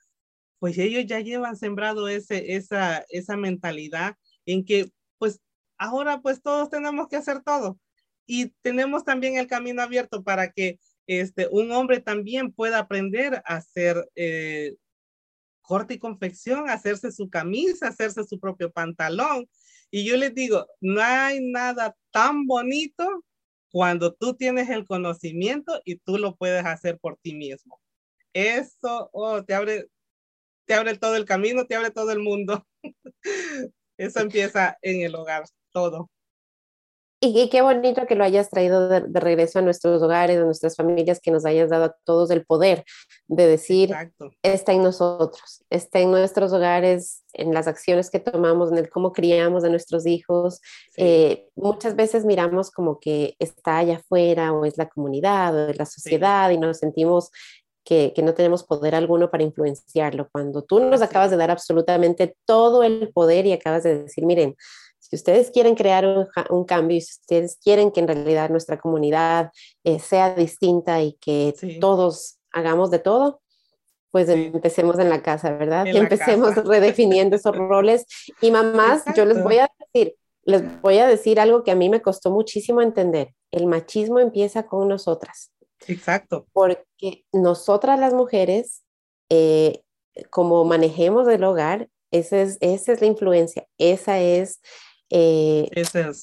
[0.66, 5.40] pues ellos ya llevan sembrado ese, esa, esa mentalidad en que pues
[5.78, 7.78] ahora pues todos tenemos que hacer todo
[8.26, 13.58] y tenemos también el camino abierto para que este, un hombre también pueda aprender a
[13.58, 14.74] hacer eh,
[15.62, 19.48] corte y confección, hacerse su camisa, hacerse su propio pantalón.
[19.92, 23.24] Y yo les digo, no hay nada tan bonito
[23.70, 27.80] cuando tú tienes el conocimiento y tú lo puedes hacer por ti mismo.
[28.32, 29.86] Eso oh, te abre
[30.66, 32.66] te abre todo el camino, te abre todo el mundo.
[33.98, 36.10] Eso empieza en el hogar, todo.
[37.18, 41.18] Y, qué bonito que lo hayas traído de, regreso a nuestros hogares, a nuestras familias,
[41.18, 42.84] que nos hayas dado a todos el poder
[43.26, 43.94] de decir,
[44.42, 49.14] está en nosotros, está en nuestros hogares, en las acciones que tomamos, en el cómo
[49.14, 50.60] criamos a nuestros hijos.
[50.98, 55.78] Eh, muchas veces miramos como que está allá afuera o es la comunidad o es
[55.78, 57.30] la sociedad y nos sentimos
[57.86, 60.28] que, no tenemos poder alguno para influenciarlo.
[60.32, 64.56] Cuando tú nos acabas de dar absolutamente todo el poder y acabas de decir, miren,
[64.98, 66.04] si ustedes quieren crear
[66.50, 69.52] un, cambio y si ustedes quieren que en realidad nuestra comunidad
[69.84, 73.40] eh, sea distinta y que todos hagamos de todo,
[74.10, 75.86] pues empecemos en la casa, ¿verdad?
[75.86, 78.06] y empecemos redefiniendo esos roles.
[78.40, 81.88] Y mamás, yo les voy a decir, les voy a decir algo que a mí
[81.88, 83.32] me costó muchísimo entender.
[83.52, 85.52] El machismo empieza con nosotras.
[85.86, 86.46] Exacto.
[86.52, 88.82] Porque nosotras las mujeres,
[89.30, 89.82] eh,
[90.30, 94.60] como manejemos el hogar, esa es, esa es la influencia, esa es,
[95.10, 95.68] eh,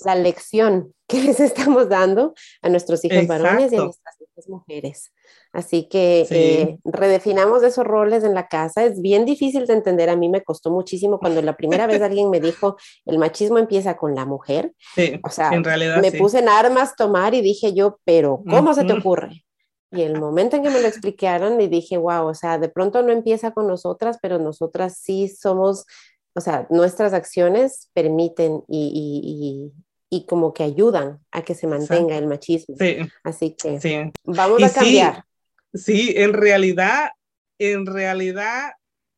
[0.06, 5.12] la lección que les estamos dando a nuestros hijos varones y a nuestras hijas mujeres.
[5.54, 8.84] Así que eh, redefinamos esos roles en la casa.
[8.84, 10.10] Es bien difícil de entender.
[10.10, 13.96] A mí me costó muchísimo cuando la primera vez alguien me dijo, el machismo empieza
[13.96, 14.74] con la mujer.
[14.96, 18.74] Sí, o sea, en realidad, me puse en armas tomar y dije yo, pero ¿cómo
[18.74, 19.46] se te ocurre?
[19.92, 23.04] Y el momento en que me lo explicaron y dije, wow, o sea, de pronto
[23.04, 25.86] no empieza con nosotras, pero nosotras sí somos,
[26.34, 29.72] o sea, nuestras acciones permiten y,
[30.10, 32.76] y, y como que ayudan a que se mantenga el machismo.
[32.80, 32.98] Sí.
[33.24, 34.12] Así que Sí.
[34.24, 35.16] vamos Y a cambiar.
[35.16, 35.22] Sí,
[35.74, 37.12] en realidad,
[37.58, 38.74] en realidad,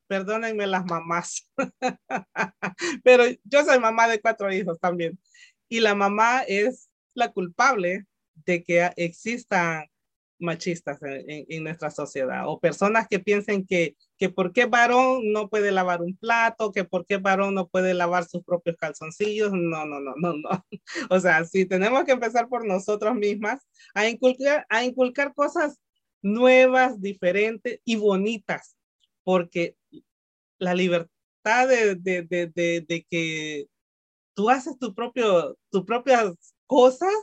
[0.08, 1.50] perdónenme las mamás,
[3.04, 5.20] pero yo soy mamá de cuatro hijos también.
[5.68, 8.06] Y la mamá es la culpable
[8.46, 9.86] de que existan
[10.38, 15.72] machistas en, nuestra sociedad o personas que piensen que, que por qué varón no puede
[15.72, 19.52] lavar un plato, que por qué varón no puede lavar sus propios calzoncillos.
[19.54, 20.65] No, no, no, no, no.
[21.10, 25.80] O sea, sí, tenemos que empezar por nosotros mismas a inculcar, a inculcar cosas
[26.26, 28.76] nuevas, diferentes y bonitas,
[29.24, 29.76] porque
[30.58, 33.68] la libertad de, de, de, de, que
[34.34, 36.34] tú haces tu propio, tus propias
[36.66, 37.14] cosas,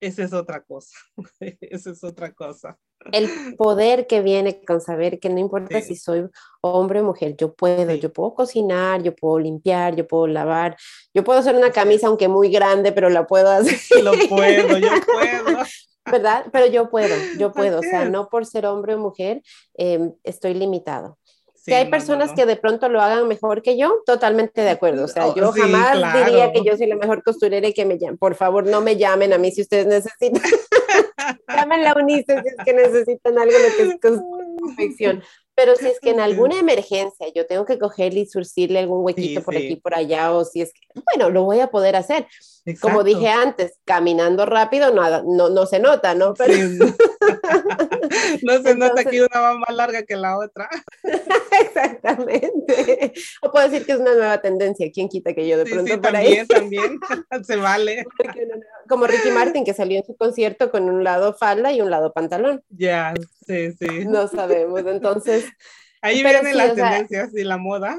[0.00, 0.96] esa es otra cosa.
[1.60, 2.78] esa es otra cosa.
[3.12, 5.88] El poder que viene con saber que no importa Sí.
[5.88, 6.24] si soy
[6.62, 8.00] hombre o mujer, yo puedo, Sí.
[8.00, 10.78] yo puedo cocinar, yo puedo limpiar, yo puedo lavar,
[11.12, 14.02] yo puedo hacer una camisa aunque muy grande, pero la puedo hacer.
[14.02, 15.58] Lo puedo, yo puedo.
[16.10, 16.46] ¿verdad?
[16.52, 19.42] Pero yo puedo, yo puedo, o sea, no por ser hombre o mujer
[19.76, 21.18] eh, estoy limitado.
[21.54, 22.36] Sí, Si hay personas no, no.
[22.36, 25.04] que de pronto lo hagan mejor que yo, totalmente de acuerdo.
[25.04, 26.24] O sea, yo sí, jamás claro.
[26.24, 28.18] diría que yo soy la mejor costurera y que me llamen.
[28.18, 30.42] Por favor, no me llamen a mí si ustedes necesitan.
[31.48, 33.96] Llamen a Unice si es que necesitan algo de que es
[34.60, 35.22] confección.
[35.54, 39.40] Pero si es que en alguna emergencia yo tengo que cogerle y surcirle algún huequito
[39.40, 39.64] Sí, por sí.
[39.66, 40.80] aquí, por allá, o si es que,
[41.12, 42.26] bueno, lo voy a poder hacer.
[42.80, 43.04] Como Exacto.
[43.04, 46.32] dije antes, caminando rápido nada, no, no se nota, ¿no?
[46.32, 46.78] Pero, Sí.
[48.42, 50.70] no se nota Entonces- que una va más larga que la otra.
[51.60, 53.12] Exactamente.
[53.42, 54.90] O puedo decir que es una nueva tendencia.
[54.92, 56.46] ¿Quién quita que yo de pronto por ahí?
[56.46, 56.98] también, también.
[57.44, 58.04] Se vale.
[58.16, 61.72] Porque una nueva- Como Ricky Martin que salió en su concierto con un lado falda
[61.72, 62.62] y un lado pantalón.
[62.68, 63.14] Ya,
[63.46, 64.04] sí, sí.
[64.06, 64.80] No sabemos.
[64.86, 65.46] Entonces,
[66.02, 67.98] Ahí vienen sí, las o sea- tendencias y la moda.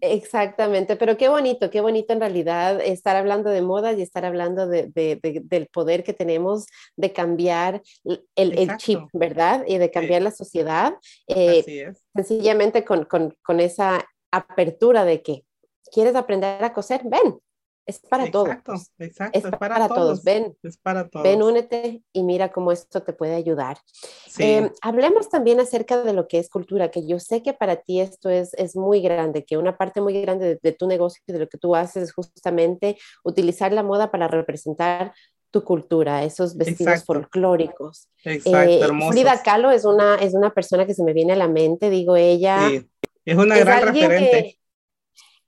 [0.00, 0.96] exactamente.
[0.96, 4.84] Pero qué bonito, qué bonito en realidad estar hablando de moda y estar hablando de,
[4.94, 7.82] de- de- del poder que tenemos de cambiar
[8.36, 9.64] el, chip, ¿verdad?
[9.66, 10.94] Y de cambiar la sociedad.
[11.26, 12.02] Eh, Así es.
[12.14, 15.44] sencillamente con, con, con esa apertura de que
[15.92, 17.38] quieres aprender a coser, ven,
[17.86, 18.90] es para Exacto, todos.
[18.98, 19.38] exacto.
[19.38, 20.24] Es para, todos.
[20.24, 21.22] ven, Es para todos.
[21.22, 23.78] ven, únete y mira cómo esto te puede ayudar.
[24.28, 27.76] Sí, Eh, hablemos también acerca de lo que es cultura, que yo sé que para
[27.76, 31.22] ti esto es, es muy grande, que una parte muy grande de, de tu negocio
[31.26, 35.14] y de lo que tú haces es justamente utilizar la moda para representar
[35.52, 37.14] tu cultura, esos vestidos Exacto.
[37.14, 38.08] folclóricos.
[38.24, 39.10] exacto, Eh.
[39.12, 42.16] Frida Kahlo es una, es una persona que se me viene a la mente, digo,
[42.16, 42.86] ella Sí,
[43.24, 44.30] es una es gran referente.
[44.30, 44.58] que-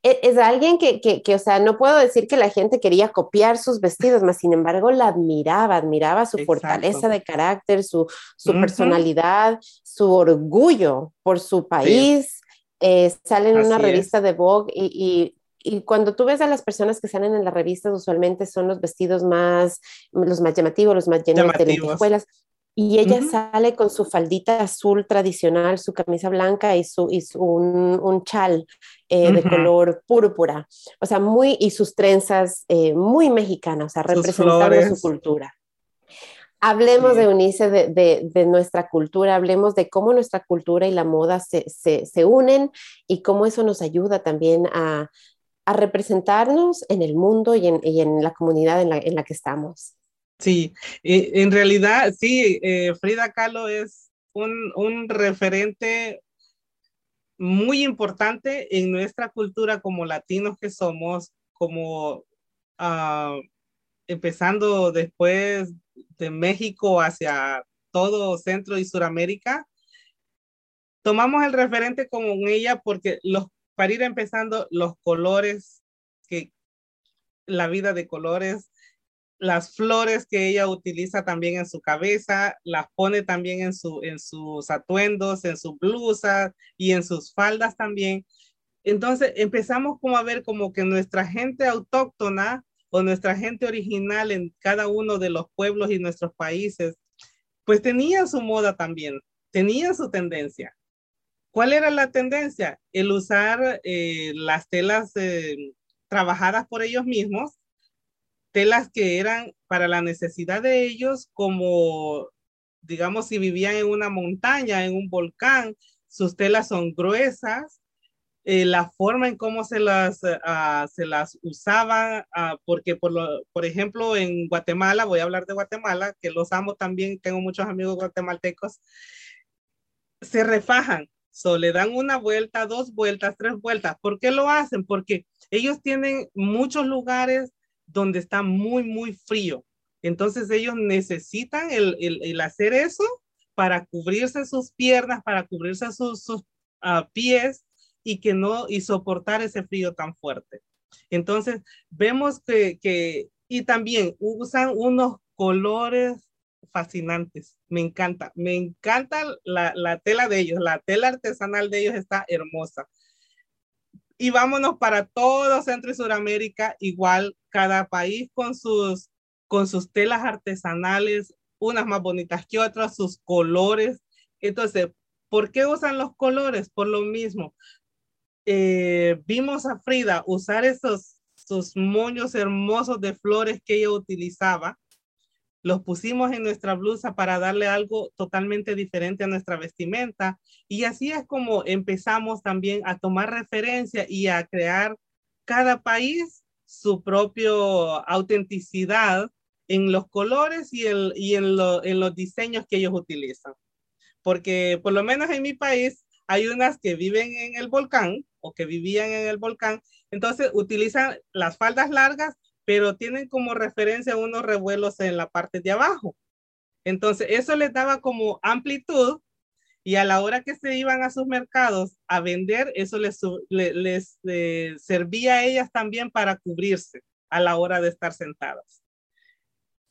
[0.03, 3.59] es alguien que, que, que, o sea, no puedo decir que la gente quería copiar
[3.59, 6.47] sus vestidos, mas sin embargo la admiraba, admiraba su Exacto.
[6.53, 8.07] fortaleza de carácter, su,
[8.37, 8.61] su Ujú.
[8.61, 12.41] personalidad, su orgullo por su país.
[12.81, 15.35] Eh, sale en una Así revista de Vogue y,
[15.65, 18.69] y, y cuando tú ves a las personas que salen en las revistas, usualmente son
[18.69, 19.81] los vestidos más,
[20.13, 22.25] los más llamativos, los más llenos de lentejuelas.
[22.81, 23.31] Y ella Ujú.
[23.31, 28.23] sale con su faldita azul tradicional, su camisa blanca y, su, y su- un, un
[28.23, 28.69] chal
[29.09, 29.49] eh, de Ujú.
[29.49, 30.69] color púrpura.
[31.01, 35.53] O sea, muy, y sus trenzas eh, muy mexicanas, o sea, Sus representando su cultura.
[36.61, 37.19] Hablemos Sí.
[37.19, 41.41] de Unice, de, de, de nuestra cultura, hablemos de cómo nuestra cultura y la moda
[41.41, 42.71] se, se, se unen
[43.09, 45.09] y cómo eso nos ayuda también a,
[45.67, 49.25] a representarnos en el mundo y en, y en la comunidad en la, en la
[49.25, 49.95] que estamos.
[50.39, 50.73] Sí,
[51.03, 56.21] eh, en realidad, sí, eh, Frida Kahlo es un, un referente
[57.39, 62.25] muy importante en nuestra cultura como latinos que somos, como
[62.79, 63.37] ah,
[64.07, 65.73] empezando después
[66.19, 69.67] de México hacia todo Centro y Suramérica.
[71.03, 75.83] Tomamos el referente como ella porque los, para ir empezando, los colores,
[76.29, 76.53] que
[77.47, 78.71] la vida de colores,
[79.39, 84.19] las flores que ella utiliza también en su cabeza, las pone también en, su, en
[84.19, 88.27] sus atuendos, en su blusa y en sus faldas también.
[88.85, 94.55] Entonces empezamos como a ver como que nuestra gente autóctona o nuestra gente original en
[94.61, 96.97] cada uno de los pueblos y nuestros países,
[97.65, 99.21] pues tenían su moda también,
[99.51, 100.75] tenían su tendencia.
[101.51, 102.81] ¿Cuál era la tendencia?
[102.93, 105.57] El usar eh, las telas eh,
[106.09, 107.58] trabajadas por ellos mismos,
[108.59, 112.29] telas que eran para la necesidad de ellos como
[112.89, 115.77] digamos, si vivían en una montaña, en un volcán,
[116.09, 117.81] sus telas son gruesas,
[118.45, 123.45] eh, la forma en cómo se las, uh, se las usaban, uh, porque por, lo,
[123.53, 127.67] por ejemplo en Guatemala, voy a hablar de Guatemala, que los amo también, tengo muchos
[127.67, 128.81] amigos guatemaltecos,
[130.21, 133.97] se refajan, so, le dan una vuelta, dos vueltas, tres vueltas.
[134.01, 134.85] ¿Por qué lo hacen?
[134.85, 137.53] Porque ellos tienen muchos lugares
[137.89, 139.65] donde está muy, muy frío.
[140.03, 143.05] Entonces ellos necesitan el, el, hacer eso
[143.55, 146.43] para cubrirse sus piernas, para cubrirse sus, sus
[146.83, 147.65] uh, pies
[148.05, 150.61] y que no, y soportar ese frío tan fuerte.
[151.11, 156.29] Entonces, vemos que, que y también usan unos colores
[156.73, 157.57] fascinantes.
[157.69, 162.25] Me encanta, me encanta la, la, tela de ellos, la tela artesanal de ellos está
[162.29, 162.89] hermosa.
[164.19, 169.11] Y vámonos para todo Centro y Suramérica, igual cada país con sus,
[169.47, 174.01] con sus telas artesanales, unas más bonitas que otras, sus colores.
[174.41, 174.89] Entonces,
[175.29, 176.69] ¿por qué usan los colores?
[176.69, 177.55] Por lo mismo,
[178.45, 184.79] eh, vimos a Frida usar esos, sus moños hermosos de flores que ella utilizaba,
[185.63, 190.39] los pusimos en nuestra blusa para darle algo totalmente diferente a nuestra vestimenta.
[190.69, 194.97] Y así es como empezamos también a tomar referencia y a crear
[195.45, 199.31] cada país su propia autenticidad
[199.69, 203.55] en los colores y, el, y en, lo, en los diseños que ellos utilizan.
[204.23, 208.53] Porque por lo menos en mi país hay unas que viven en el volcán o
[208.53, 209.81] que vivían en el volcán,
[210.11, 212.35] entonces utilizan las faldas largas,
[212.69, 216.15] pero tienen como referencia unos revuelos en la parte de abajo.
[216.85, 219.23] Entonces eso les daba como amplitud
[219.83, 224.19] y a la hora que se iban a sus mercados a vender, eso les, les,
[224.23, 227.01] les servía a ellas también para cubrirse
[227.31, 228.83] a la hora de estar sentadas.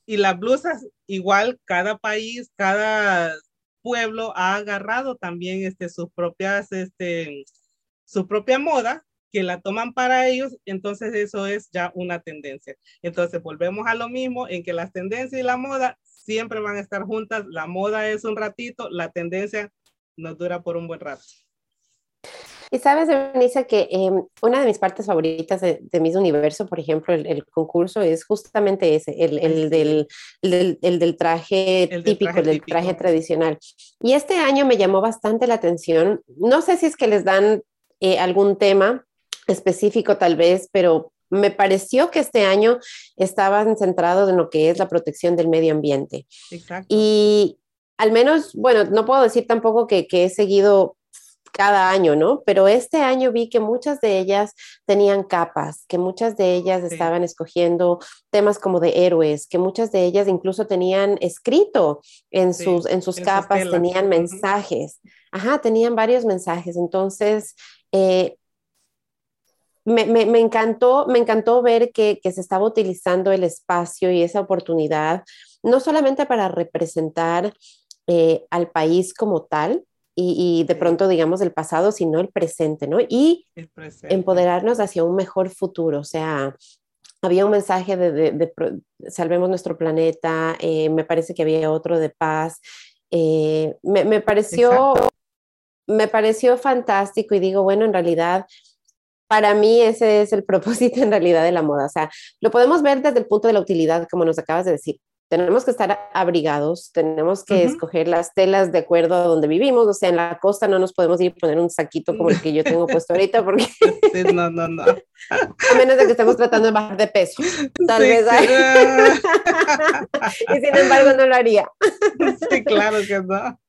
[0.05, 3.34] Y las blusas, igual cada país, cada
[3.82, 7.43] pueblo ha agarrado también este, sus propias, este,
[8.05, 12.75] su propia moda que la toman para ellos, entonces eso es ya una tendencia.
[13.01, 16.82] Entonces volvemos a lo mismo en que las tendencias y la moda siempre van a
[16.82, 17.45] estar juntas.
[17.49, 19.71] La moda es un ratito, la tendencia
[20.15, 21.23] nos dura por un buen rato.
[22.69, 24.11] Y sabes, Denise, que eh,
[24.41, 28.25] una de mis partes favoritas de, de Miss Universo, por ejemplo, el, el concurso es
[28.25, 30.07] justamente ese, el, el, del,
[30.41, 33.57] el del, traje el típico, traje del traje tradicional.
[34.01, 36.21] Y este año me llamó bastante la atención.
[36.28, 37.61] No sé si es que les dan
[38.01, 39.07] eh, algún tema
[39.48, 42.80] específico tal vez, pero me pareció que este año
[43.16, 46.26] estaban centrados en lo que es la protección del medio ambiente.
[46.52, 46.88] Exacto.
[46.89, 47.60] Y
[47.98, 50.98] al menos, bueno, no puedo decir tampoco que, que he seguido
[51.58, 52.43] cada año, ¿no?
[52.45, 54.54] Pero este año vi que muchas de ellas
[54.86, 56.93] tenían capas, que muchas de ellas sí.
[56.93, 62.64] estaban escogiendo temas como de héroes, que muchas de ellas incluso tenían escrito en sí,
[62.64, 65.00] sus, en sus en capas, sus tenían mensajes.
[65.32, 66.78] Ajá, tenían varios mensajes.
[66.78, 67.56] Entonces,
[67.91, 68.37] eh,
[69.88, 74.22] me, me, me, encantó, me encantó ver que, que se estaba utilizando el espacio y
[74.22, 75.24] esa oportunidad,
[75.64, 77.54] no solamente para representar
[78.06, 82.88] eh, al país como tal, y, y, de pronto, digamos, el pasado, sino el presente,
[82.88, 82.98] ¿no?
[83.00, 84.14] Y presente.
[84.14, 86.00] empoderarnos hacia un mejor futuro.
[86.00, 86.54] O sea,
[87.22, 88.52] había un mensaje de, de, de
[89.10, 92.60] salvemos nuestro planeta, eh, me parece que había otro de paz.
[93.10, 94.96] Eh, me, me, pareció,
[95.88, 98.48] me pareció fantástico y digo, bueno, en realidad
[99.28, 101.86] para mí ese es el propósito en realidad de la moda.
[101.86, 102.09] O sea,
[102.41, 104.97] lo podemos ver desde el punto de la utilidad, como nos acabas de decir
[105.30, 107.71] tenemos que estar abrigados, tenemos que uh -huh.
[107.71, 110.93] escoger las telas de acuerdo a donde vivimos, o sea, en la costa no nos
[110.93, 113.67] podemos ir a poner un saquito como el que yo tengo puesto ahorita, porque...
[114.13, 114.84] Sí, no, no, no.
[115.30, 117.43] A menos de que estemos tratando de bajar de peso,
[117.86, 118.28] tal sí, vez.
[118.28, 118.47] Hay...
[120.55, 121.69] y sin embargo no lo haría.
[122.49, 123.59] Sí, claro que no.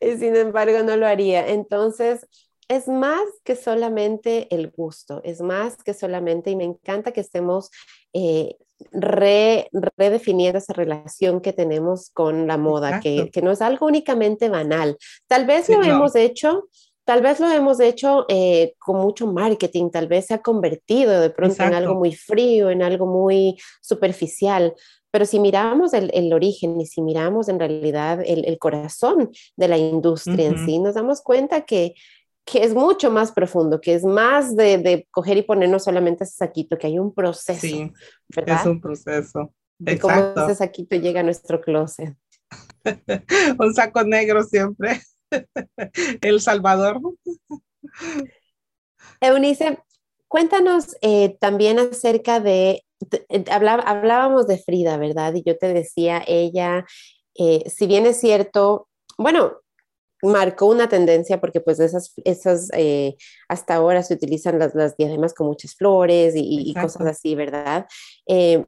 [0.00, 1.46] Y sin embargo no lo haría.
[1.46, 2.26] Entonces,
[2.72, 7.70] es más que solamente el gusto, es más que solamente, y me encanta que estemos
[8.14, 8.56] eh,
[8.90, 14.48] re, redefiniendo esa relación que tenemos con la moda, que, que, no es algo únicamente
[14.48, 14.96] banal.
[15.26, 15.84] Tal vez sí, lo no.
[15.84, 16.70] hemos hecho,
[17.04, 21.28] tal vez lo hemos hecho eh, con mucho marketing, tal vez se ha convertido de
[21.28, 21.76] pronto Exacto.
[21.76, 24.72] en algo muy frío, en algo muy superficial.
[25.10, 29.68] Pero si miramos el, el origen y si miramos en realidad el, el corazón de
[29.68, 30.58] la industria uh -huh.
[30.58, 31.92] en sí, nos damos cuenta que
[32.44, 36.34] que es mucho más profundo, que es más de, de coger y ponernos solamente ese
[36.36, 37.60] saquito, que hay un proceso.
[37.60, 37.92] Sí,
[38.34, 38.60] ¿verdad?
[38.60, 39.52] es un proceso.
[39.78, 40.34] De Exacto.
[40.34, 42.16] cómo ese saquito llega a nuestro closet.
[43.58, 45.00] un saco negro siempre.
[46.20, 47.00] El Salvador.
[49.20, 49.78] Eunice,
[50.28, 52.84] cuéntanos eh, también acerca de,
[53.28, 55.34] eh, hablá, hablábamos de Frida, ¿verdad?
[55.34, 56.84] Y yo te decía, ella
[57.34, 59.61] eh, si bien es cierto, bueno,
[60.22, 63.16] marcó una tendencia porque pues esas, esas eh,
[63.48, 67.86] hasta ahora se utilizan las, las, diademas con muchas flores y, cosas así, ¿verdad?
[68.26, 68.64] Eh,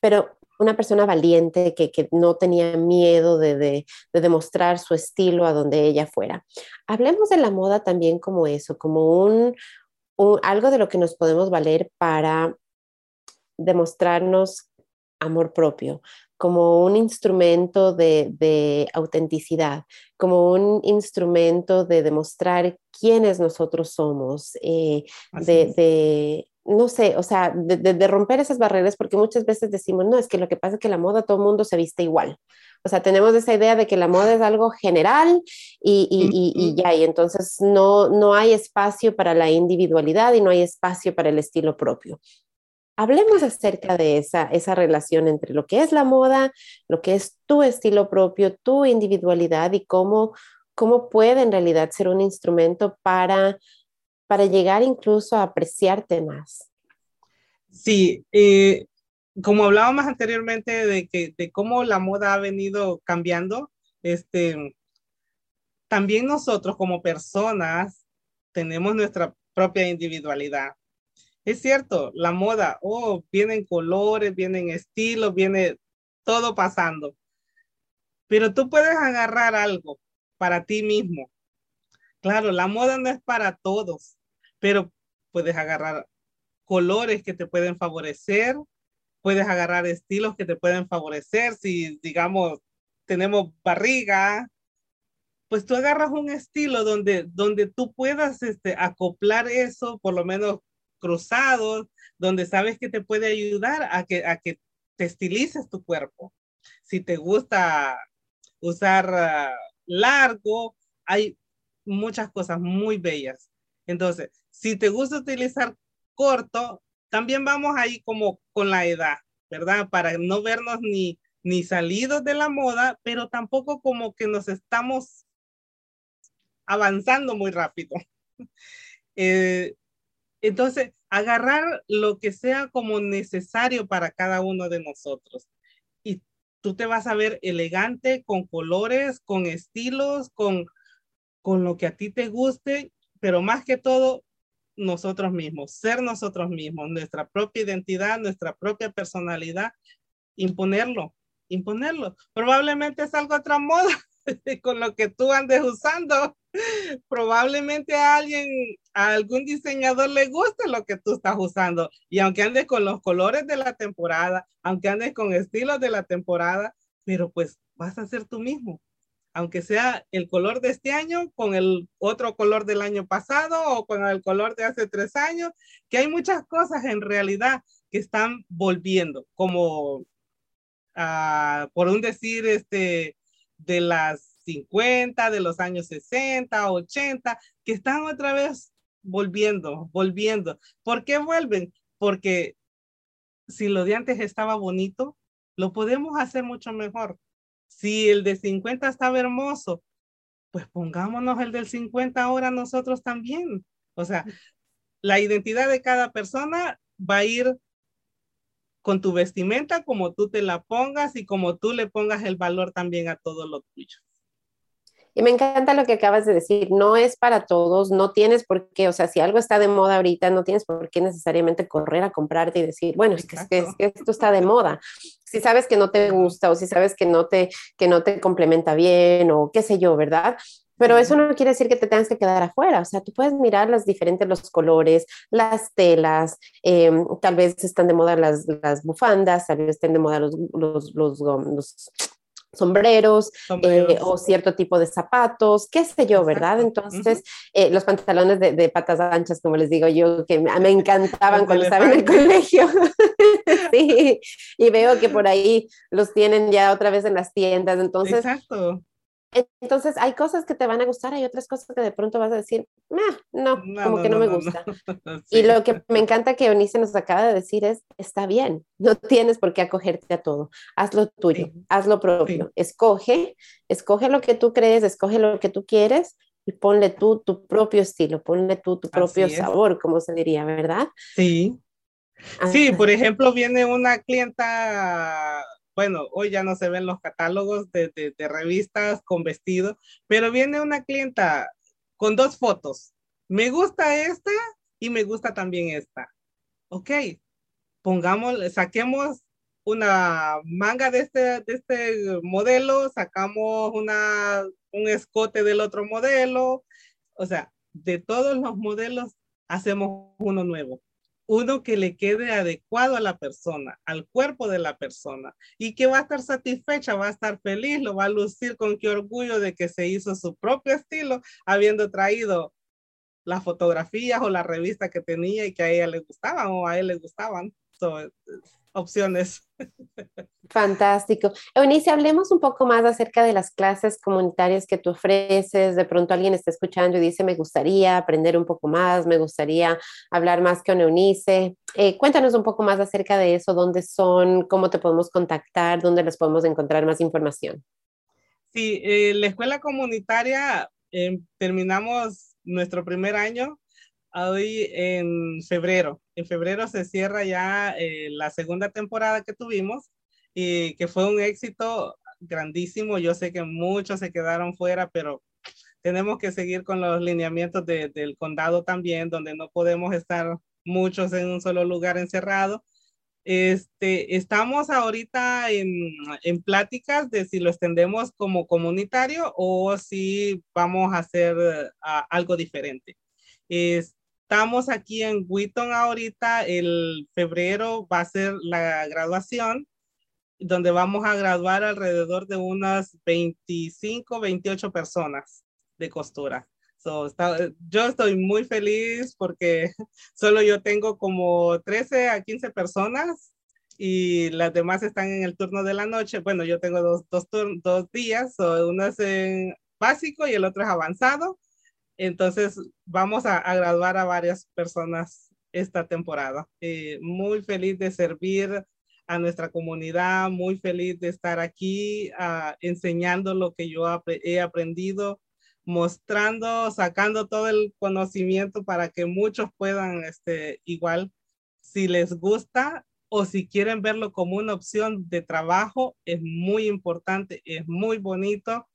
[0.00, 5.52] pero una persona valiente que, que no tenía miedo de, de, demostrar su estilo a
[5.52, 6.44] donde ella fuera.
[6.86, 9.54] Hablemos de la moda también como eso, como un,
[10.16, 12.56] un, algo de lo que nos podemos valer para
[13.56, 14.70] demostrarnos
[15.20, 16.02] amor propio,
[16.38, 19.84] como un instrumento de, autenticidad,
[20.16, 28.06] como un instrumento de demostrar quiénes nosotros somos, eh, de, no sé, o sea, de,
[28.06, 30.88] romper esas barreras, porque muchas veces decimos, no, es que lo que pasa es que
[30.88, 32.38] la moda todo el mundo se viste igual.
[32.84, 35.42] O sea, tenemos esa idea de que la moda es algo general
[35.80, 40.62] y, y ya, y entonces no, no hay espacio para la individualidad y no hay
[40.62, 42.20] espacio para el estilo propio.
[43.00, 46.52] Hablemos acerca de esa, esa relación entre lo que es la moda,
[46.88, 50.34] lo que es tu estilo propio, tu individualidad y cómo,
[50.74, 53.56] cómo puede en realidad ser un instrumento para,
[54.26, 56.72] para llegar incluso a apreciarte más.
[57.70, 58.86] Sí, eh,
[59.44, 63.70] como hablábamos anteriormente de, que, de cómo la moda ha venido cambiando,
[64.02, 64.74] este,
[65.86, 68.04] también nosotros como personas
[68.50, 70.72] tenemos nuestra propia individualidad.
[71.48, 75.78] Es cierto, la moda, oh, vienen colores, vienen estilos, viene
[76.22, 77.16] todo pasando.
[78.26, 79.98] Pero tú puedes agarrar algo
[80.36, 81.30] para ti mismo.
[82.20, 84.18] Claro, la moda no es para todos,
[84.58, 84.92] pero
[85.30, 86.06] puedes agarrar
[86.66, 88.54] colores que te pueden favorecer,
[89.22, 91.54] puedes agarrar estilos que te pueden favorecer.
[91.54, 92.58] Si, digamos,
[93.06, 94.48] tenemos barriga,
[95.48, 100.58] pues tú agarras un estilo donde, donde tú puedas este, acoplar eso, por lo menos
[100.98, 101.86] cruzados,
[102.18, 104.60] donde sabes que te puede ayudar a que, a que
[104.96, 106.32] te estilices tu cuerpo.
[106.82, 107.98] Si te gusta
[108.60, 110.76] usar ah, largo,
[111.06, 111.38] hay
[111.84, 113.50] muchas cosas muy bellas.
[113.86, 115.74] Entonces, si te gusta utilizar
[116.14, 119.16] corto, también vamos ahí como con la edad,
[119.50, 119.88] ¿verdad?
[119.88, 125.26] Para no vernos ni, ni salidos de la moda, pero tampoco como que nos estamos
[126.66, 127.96] avanzando muy rápido.
[129.20, 129.74] Eh,
[130.40, 135.48] entonces, agarrar lo que sea como necesario para cada uno de nosotros.
[136.02, 136.22] Y
[136.60, 140.66] tú te vas a ver elegante, con colores, con estilos, con,
[141.42, 144.22] con lo que a ti te guste, pero más que todo,
[144.78, 149.72] nosotros mismos, ser nosotros mismos, nuestra propia identidad, nuestra propia personalidad,
[150.36, 151.14] imponerlo,
[151.48, 152.16] imponerlo.
[152.32, 153.90] Probablemente es algo otra moda
[154.62, 156.37] con lo que tú andes usando,
[157.08, 158.48] probablemente a alguien,
[158.94, 161.90] a algún diseñador le guste lo que tú estás usando.
[162.08, 166.02] Y aunque andes con los colores de la temporada, aunque andes con estilos de la
[166.04, 166.74] temporada,
[167.04, 168.80] pero pues vas a ser tú mismo.
[169.34, 173.86] Aunque sea el color de este año con el otro color del año pasado o
[173.86, 175.50] con el color de hace tres años,
[175.88, 179.98] que hay muchas cosas en realidad que están volviendo, como
[180.96, 183.16] uh, por un decir, este,
[183.58, 188.72] de las 50, de los años 60, 80, que están otra vez
[189.02, 190.58] volviendo, volviendo.
[190.82, 191.74] ¿Por qué vuelven?
[191.98, 192.56] Porque
[193.46, 195.18] si lo de antes estaba bonito,
[195.56, 197.18] lo podemos hacer mucho mejor.
[197.66, 199.82] Si el de 50 estaba hermoso,
[200.50, 203.66] pues pongámonos el del 50 ahora nosotros también.
[203.94, 204.24] O sea,
[205.02, 207.58] la identidad de cada persona va a ir
[208.80, 212.72] con tu vestimenta como tú te la pongas y como tú le pongas el valor
[212.72, 213.98] también a todo lo tuyo.
[215.18, 218.68] Y me encanta lo que acabas de decir, no es para todos, no tienes por
[218.68, 222.04] qué, o sea, si algo está de moda ahorita, no tienes por qué necesariamente correr
[222.04, 224.78] a comprarte y decir, bueno, es que, esto está de moda.
[225.24, 228.20] Si sabes que no te gusta o si sabes que no te, que no te
[228.20, 230.36] complementa bien o qué sé yo, ¿verdad?
[230.76, 233.32] Pero eso no quiere decir que te tengas que quedar afuera, o sea, tú puedes
[233.32, 238.84] mirar las diferentes, los colores, las telas, em, tal vez están de moda las, las
[238.84, 241.90] bufandas, tal vez estén de moda los, los, los, los
[242.52, 243.30] sombreros,
[243.62, 246.60] eh, o cierto tipo de zapatos, qué sé yo, ¿verdad?
[246.60, 247.22] Entonces,
[247.52, 251.86] eh, los pantalones de, patas anchas, como les digo yo, que me encantaban cuando estaba
[251.86, 252.68] en el colegio.
[253.72, 254.20] sí,
[254.56, 258.18] y veo que por ahí los tienen ya otra vez en las tiendas, entonces...
[258.18, 258.82] Exacto.
[259.60, 262.32] Entonces, hay cosas que te van a gustar, hay otras cosas que de pronto vas
[262.32, 264.64] a decir, no, como que no, me gusta.
[265.30, 268.94] Y lo que me encanta que Eunice nos acaba de decir es, está bien, no
[268.94, 273.36] tienes por qué acogerte a todo, haz lo tuyo, haz lo propio, escoge,
[273.68, 276.16] escoge lo que tú crees, escoge lo que tú quieres
[276.46, 280.88] y ponle tú tu propio estilo, ponle tú tu propio sabor, como se diría, ¿verdad?
[281.14, 281.58] Sí.
[282.50, 285.44] Sí, por ejemplo, viene una clienta
[285.78, 290.82] bueno, hoy ya no se ven los catálogos de, revistas con vestido, pero viene una
[290.82, 291.52] clienta
[291.96, 292.94] con dos fotos.
[293.28, 294.32] Me gusta esta
[294.80, 296.12] y me gusta también esta.
[296.68, 296.90] Ok,
[297.80, 299.22] pongamos, saquemos
[299.62, 306.64] una manga de este, de este modelo, sacamos una, un escote del otro modelo,
[307.14, 309.14] o sea, de todos los modelos
[309.46, 310.82] hacemos uno nuevo,
[311.28, 315.86] uno que le quede adecuado a la persona, al cuerpo de la persona y que
[315.86, 319.38] va a estar satisfecha, va a estar feliz, lo va a lucir con qué orgullo
[319.38, 322.54] de que se hizo su propio estilo, habiendo traído
[323.24, 326.78] las fotografías o la revista que tenía y que a ella le gustaban o a
[326.78, 327.54] él le gustaban
[328.72, 329.42] opciones.
[330.50, 331.32] Fantástico.
[331.54, 335.76] Eunice, hablemos un poco más acerca de las clases comunitarias que tú ofreces.
[335.76, 339.78] De pronto alguien está escuchando y dice, me gustaría aprender un poco más, me gustaría
[340.10, 341.56] hablar más con Eunice.
[341.74, 346.02] Eh, cuéntanos un poco más acerca de eso, dónde son, cómo te podemos contactar, dónde
[346.02, 347.62] les podemos encontrar más información.
[348.52, 353.58] Sí, eh, la escuela comunitaria em, terminamos nuestro primer año
[354.14, 356.00] hoy en febrero.
[356.14, 359.90] En febrero se cierra ya eh, la segunda temporada que tuvimos
[360.34, 362.98] y que fue un éxito grandísimo.
[362.98, 365.22] Yo sé que muchos se quedaron fuera, pero
[365.82, 371.28] tenemos que seguir con los lineamientos del condado también, donde no podemos estar muchos en
[371.28, 372.64] un solo lugar encerrado.
[373.24, 375.92] Este, estamos ahorita en,
[376.22, 381.36] en pláticas de si lo extendemos como comunitario o si vamos a hacer
[381.82, 382.96] ah, algo diferente.
[383.48, 383.97] Es,
[384.30, 389.66] Estamos aquí en Wheaton ahorita, el febrero va a ser la graduación,
[390.38, 395.44] donde vamos a graduar alrededor de unas 25, 28 personas
[395.78, 396.46] de costura.
[397.70, 399.72] yo estoy muy feliz porque
[400.14, 403.32] solo yo tengo como 13 a 15 personas
[403.78, 406.18] y las demás están en el turno de la noche.
[406.18, 407.26] Bueno, yo tengo dos, dos,
[407.62, 411.38] dos días, uno es en básico y el otro es avanzado.
[411.98, 416.48] Entonces, vamos a, graduar a varias personas esta temporada.
[416.60, 418.64] Eh, muy feliz de servir
[419.08, 425.20] a nuestra comunidad, muy feliz de estar aquí ah, enseñando lo que yo he aprendido,
[425.64, 431.10] mostrando, sacando todo el conocimiento para que muchos puedan, este, igual,
[431.60, 437.42] si les gusta o si quieren verlo como una opción de trabajo, es muy importante,
[437.44, 438.68] es muy bonito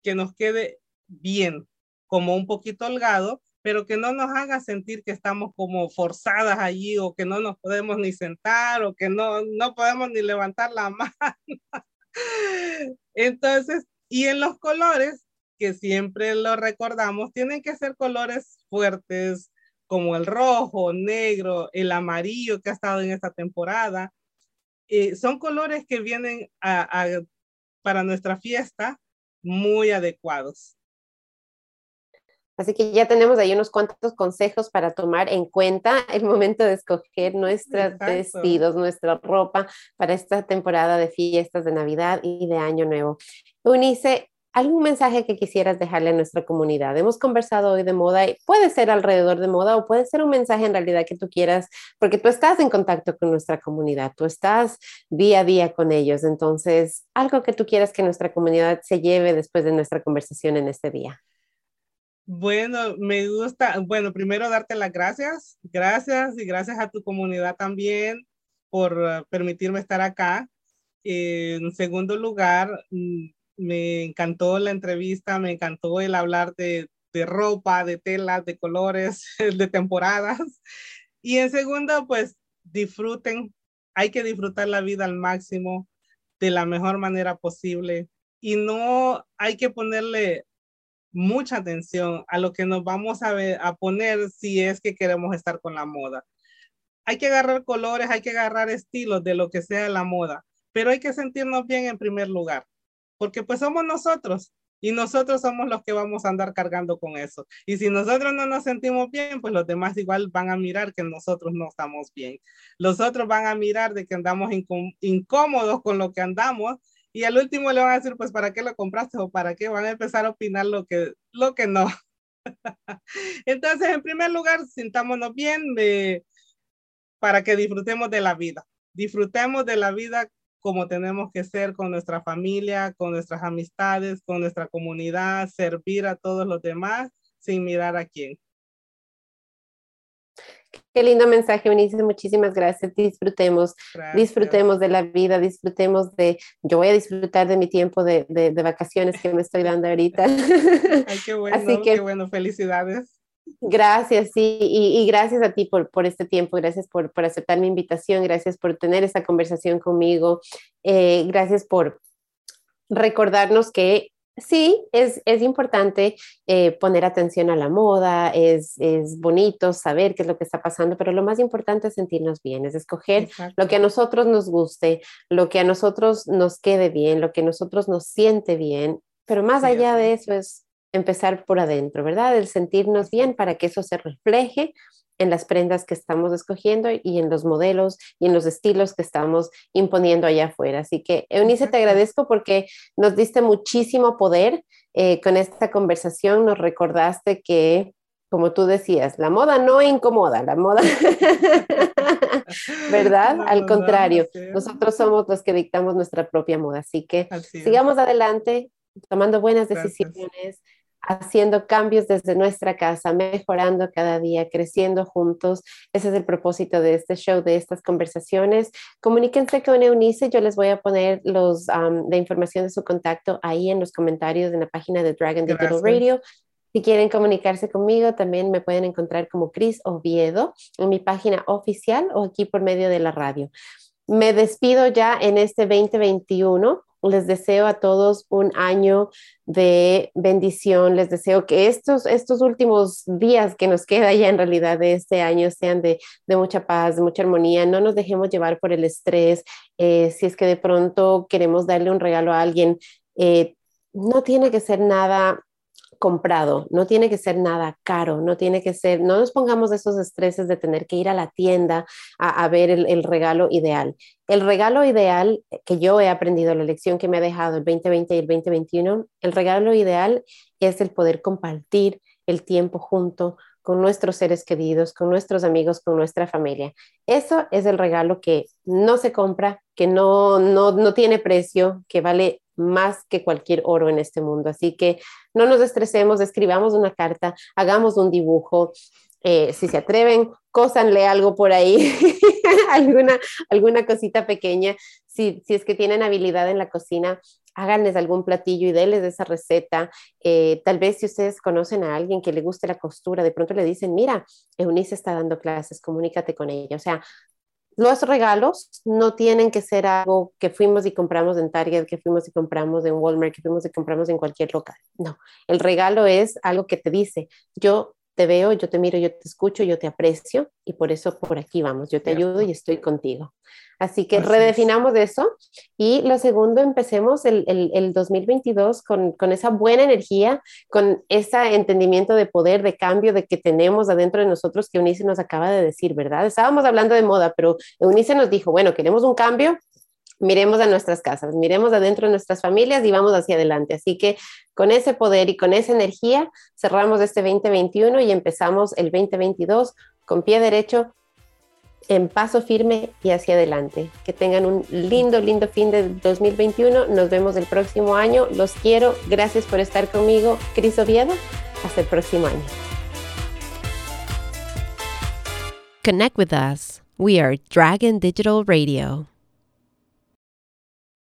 [0.04, 1.68] que nos quede bien,
[2.08, 6.98] como un poquito holgado, pero que no nos haga sentir que estamos como forzadas allí
[7.00, 10.90] o que no nos podemos ni sentar o que no, no podemos ni levantar la
[10.92, 11.16] mano.
[13.16, 15.25] Entonces, y en los colores,
[15.58, 19.52] que siempre lo recordamos, tienen que ser colores fuertes
[19.88, 24.12] como el rojo, negro, el amarillo que ha estado en esta temporada.
[24.88, 26.50] Eh, son colores que vienen
[27.82, 29.00] para nuestra fiesta
[29.44, 30.76] muy adecuados.
[32.58, 36.74] Así que ya tenemos ahí unos cuantos consejos para tomar en cuenta el momento de
[36.74, 42.86] escoger nuestros vestidos, nuestra ropa para esta temporada de fiestas de Navidad y de Año
[42.86, 43.18] Nuevo.
[43.64, 46.96] Unice, ¿Algún mensaje que quisieras dejarle a nuestra comunidad?
[46.98, 50.30] Hemos conversado hoy de moda y puede ser alrededor de moda o puede ser un
[50.30, 51.68] mensaje en realidad que tú quieras,
[52.00, 54.78] porque tú estás en contacto con nuestra comunidad, tú estás
[55.10, 56.24] día a día con ellos.
[56.24, 60.70] Entonces, algo que tú quieras que nuestra comunidad se lleve después de nuestra conversación en
[60.70, 61.22] este día.
[62.26, 68.26] Bueno, me gusta, bueno, primero darte las gracias, gracias y gracias a tu comunidad también
[68.70, 70.48] por uh, permitirme estar acá.
[71.04, 77.84] en segundo lugar, mm, me encantó la entrevista, me encantó el hablar de, de ropa,
[77.86, 79.26] de telas, de colores,
[79.58, 80.62] de temporadas.
[81.22, 83.54] Y en segundo, pues disfruten,
[83.96, 85.88] hay que disfrutar la vida al máximo,
[86.40, 88.10] de la mejor manera posible.
[88.42, 90.46] Y no hay que ponerle
[91.12, 95.34] mucha atención a lo que nos vamos a, ver, a poner si es que queremos
[95.34, 96.26] estar con la moda.
[97.06, 100.44] Hay que agarrar colores, hay que agarrar estilos de lo que sea la moda,
[100.74, 102.66] pero hay que sentirnos bien en primer lugar
[103.18, 107.48] porque pues somos nosotros y nosotros somos los que vamos a andar cargando con eso.
[107.66, 111.04] Y si nosotros no nos sentimos bien, pues los demás igual van a mirar que
[111.04, 112.40] nosotros no estamos bien.
[112.78, 114.52] Los otros van a mirar de que andamos
[115.00, 116.78] incómodos con lo que andamos
[117.16, 119.70] y al último le van a decir, pues, ¿para qué lo compraste o para qué?
[119.70, 121.88] Van a empezar a opinar lo que, lo que no.
[123.46, 125.64] Entonces, en primer lugar, sintámonos bien
[127.20, 128.68] para que disfrutemos de la vida.
[128.94, 130.30] Disfrutemos de la vida
[130.66, 136.16] como tenemos que ser con nuestra familia, con nuestras amistades, con nuestra comunidad, servir a
[136.16, 138.40] todos los demás sin mirar a quién.
[140.92, 142.02] Qué lindo mensaje, Unice.
[142.02, 142.96] Muchísimas gracias.
[142.96, 143.76] Disfrutemos,
[144.16, 148.64] disfrutemos de la vida, disfrutemos de, yo voy a disfrutar de mi tiempo de, de,
[148.64, 150.26] vacaciones que me estoy dando ahorita.
[151.08, 153.22] Ay, qué bueno, Así que, qué bueno, felicidades.
[153.62, 157.68] Gracias, sí, y, gracias a ti por, por este tiempo, gracias por, por, aceptar mi
[157.68, 160.42] invitación, gracias por tener esta conversación conmigo,
[160.84, 162.02] eh, gracias por
[162.90, 166.16] recordarnos que sí, es, es importante
[166.48, 170.62] eh, poner atención a la moda, es, es, bonito saber qué es lo que está
[170.62, 174.50] pasando, pero lo más importante es sentirnos bien, es escoger lo que a nosotros nos
[174.50, 179.00] guste, lo que a nosotros nos quede bien, lo que a nosotros nos siente bien,
[179.26, 180.65] pero más allá de eso es
[180.96, 182.38] empezar por adentro, ¿verdad?
[182.38, 184.74] El sentirnos bien para que eso se refleje
[185.18, 189.02] en las prendas que estamos escogiendo y en los modelos y en los estilos que
[189.02, 190.80] estamos imponiendo allá afuera.
[190.80, 192.68] Así que, Eunice, te agradezco porque
[192.98, 197.94] nos diste muchísimo poder eh, con esta conversación, nos recordaste que,
[198.30, 200.82] como tú decías, la moda no incomoda, la moda,
[202.92, 203.40] ¿verdad?
[203.48, 206.80] Al contrario, nosotros somos los que dictamos nuestra propia moda.
[206.80, 208.70] Así que sigamos adelante,
[209.10, 210.62] tomando buenas decisiones
[211.08, 215.64] haciendo cambios desde nuestra casa, mejorando cada día, creciendo juntos.
[215.94, 218.72] Ese es el propósito de este show, de estas conversaciones.
[219.02, 223.70] Comuníquense con Eunice, yo les voy a poner los, la información de su contacto ahí
[223.70, 226.22] en los comentarios en la página de Dragon Digital Radio.
[226.74, 232.10] Si quieren comunicarse conmigo, también me pueden encontrar como Cris Oviedo en mi página oficial
[232.14, 233.50] o aquí por medio de la radio.
[234.08, 239.10] Me despido ya en este 2021 les deseo a todos un año
[239.46, 240.96] de bendición.
[240.96, 245.22] Les deseo que estos, estos últimos días que nos queda ya en realidad de este
[245.22, 247.66] año sean de, mucha paz, de mucha armonía.
[247.66, 249.44] No nos dejemos llevar por el estrés.
[249.78, 252.78] Eh, si es que de pronto queremos darle un regalo a alguien,
[253.16, 253.56] eh,
[253.94, 255.40] no tiene que ser nada
[255.98, 259.98] comprado, no tiene que ser nada caro, no tiene que ser, no nos pongamos esos
[259.98, 261.86] estreses de tener que ir a la tienda
[262.18, 263.96] a, ver el, regalo ideal.
[264.28, 268.16] El regalo ideal que yo he aprendido, la lección que me ha dejado el 2020
[268.16, 270.24] y el 2021, el regalo ideal
[270.60, 275.98] es el poder compartir el tiempo junto con nuestros seres queridos, con nuestros amigos, con
[275.98, 276.74] nuestra familia.
[277.08, 282.02] Eso es el regalo que no se compra, que no, no, no tiene precio, que
[282.02, 284.50] vale más que cualquier oro en este mundo.
[284.50, 285.00] Así que
[285.36, 288.74] no nos estresemos, escribamos una carta, hagamos un dibujo.
[289.28, 291.96] Eh, si se atreven, cósanle algo por ahí,
[292.72, 293.20] alguna,
[293.50, 294.76] alguna cosita pequeña.
[295.08, 297.20] Si, si es que tienen habilidad en la cocina,
[297.56, 299.90] háganles algún platillo y denles esa receta.
[300.20, 303.54] Eh, tal vez si ustedes conocen a alguien que le guste la costura, de pronto
[303.54, 304.26] le dicen, mira,
[304.58, 306.76] Eunice está dando clases, comunícate con ella.
[306.76, 307.02] O sea,
[307.78, 312.28] los regalos no tienen que ser algo que fuimos y compramos en Target, que fuimos
[312.28, 314.76] y compramos en Walmart, que fuimos y compramos en cualquier local.
[314.98, 315.18] No,
[315.48, 319.28] el regalo es algo que te dice, yo te veo, yo te miro, yo te
[319.28, 322.78] escucho, yo te aprecio y por eso por aquí vamos, yo te ayudo y estoy
[322.78, 323.34] contigo.
[323.78, 325.36] Así que redefinamos eso
[325.78, 327.44] y lo segundo, empecemos el,
[327.74, 333.26] el, 2022 con, con, esa buena energía, con ese entendimiento de poder, de cambio, de
[333.26, 336.26] que tenemos adentro de nosotros que Eunice nos acaba de decir, ¿verdad?
[336.26, 339.58] Estábamos hablando de moda, pero Eunice nos dijo, bueno, queremos un cambio,
[340.20, 343.76] miremos a nuestras casas, miremos adentro de nuestras familias y vamos hacia adelante.
[343.76, 344.18] Así que
[344.54, 349.74] con ese poder y con esa energía cerramos este 2021 y empezamos el 2022
[350.06, 350.94] con pie derecho,
[351.88, 353.90] en paso firme y hacia adelante.
[354.04, 356.88] Que tengan un lindo, lindo fin de 2021.
[356.88, 358.28] Nos vemos el próximo año.
[358.32, 358.96] Los quiero.
[359.08, 360.38] Gracias por estar conmigo.
[360.56, 361.14] Cris Oviedo.
[361.64, 362.42] Hasta el próximo año.
[365.84, 366.82] Connect with us.
[366.98, 369.08] We are Dragon Digital Radio.